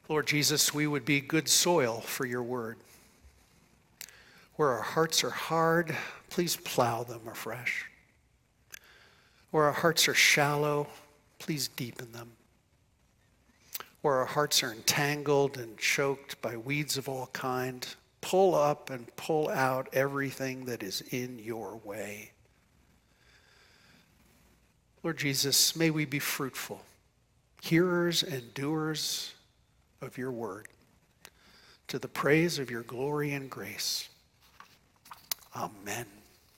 Lord 0.10 0.28
Jesus, 0.28 0.74
we 0.74 0.86
would 0.86 1.06
be 1.06 1.22
good 1.22 1.48
soil 1.48 2.02
for 2.02 2.26
your 2.26 2.44
word. 2.44 2.78
Where 4.56 4.70
our 4.70 4.82
hearts 4.82 5.24
are 5.24 5.30
hard, 5.30 5.96
please 6.30 6.58
plow 6.58 7.04
them 7.04 7.22
afresh. 7.28 7.86
Where 9.52 9.64
our 9.64 9.72
hearts 9.72 10.08
are 10.08 10.14
shallow, 10.14 10.88
please 11.40 11.70
deepen 11.70 12.12
them. 12.12 12.32
Where 14.02 14.16
our 14.16 14.26
hearts 14.26 14.62
are 14.62 14.74
entangled 14.74 15.58
and 15.58 15.78
choked 15.78 16.42
by 16.42 16.58
weeds 16.58 16.98
of 16.98 17.08
all 17.08 17.28
kind, 17.28 17.88
pull 18.20 18.56
up 18.56 18.90
and 18.90 19.16
pull 19.16 19.50
out 19.50 19.88
everything 19.94 20.66
that 20.66 20.84
is 20.84 21.02
in 21.12 21.40
your 21.40 21.80
way. 21.86 22.32
Lord 25.02 25.18
Jesus, 25.18 25.76
may 25.76 25.90
we 25.90 26.06
be 26.06 26.20
fruitful, 26.20 26.84
hearers 27.62 28.22
and 28.22 28.54
doers 28.54 29.34
of 30.04 30.18
your 30.18 30.32
word, 30.32 30.68
to 31.88 32.00
the 32.00 32.08
praise 32.08 32.60
of 32.60 32.70
your 32.70 32.84
glory 32.84 33.34
and 33.34 33.50
grace. 33.50 34.10
Amen. 35.56 36.06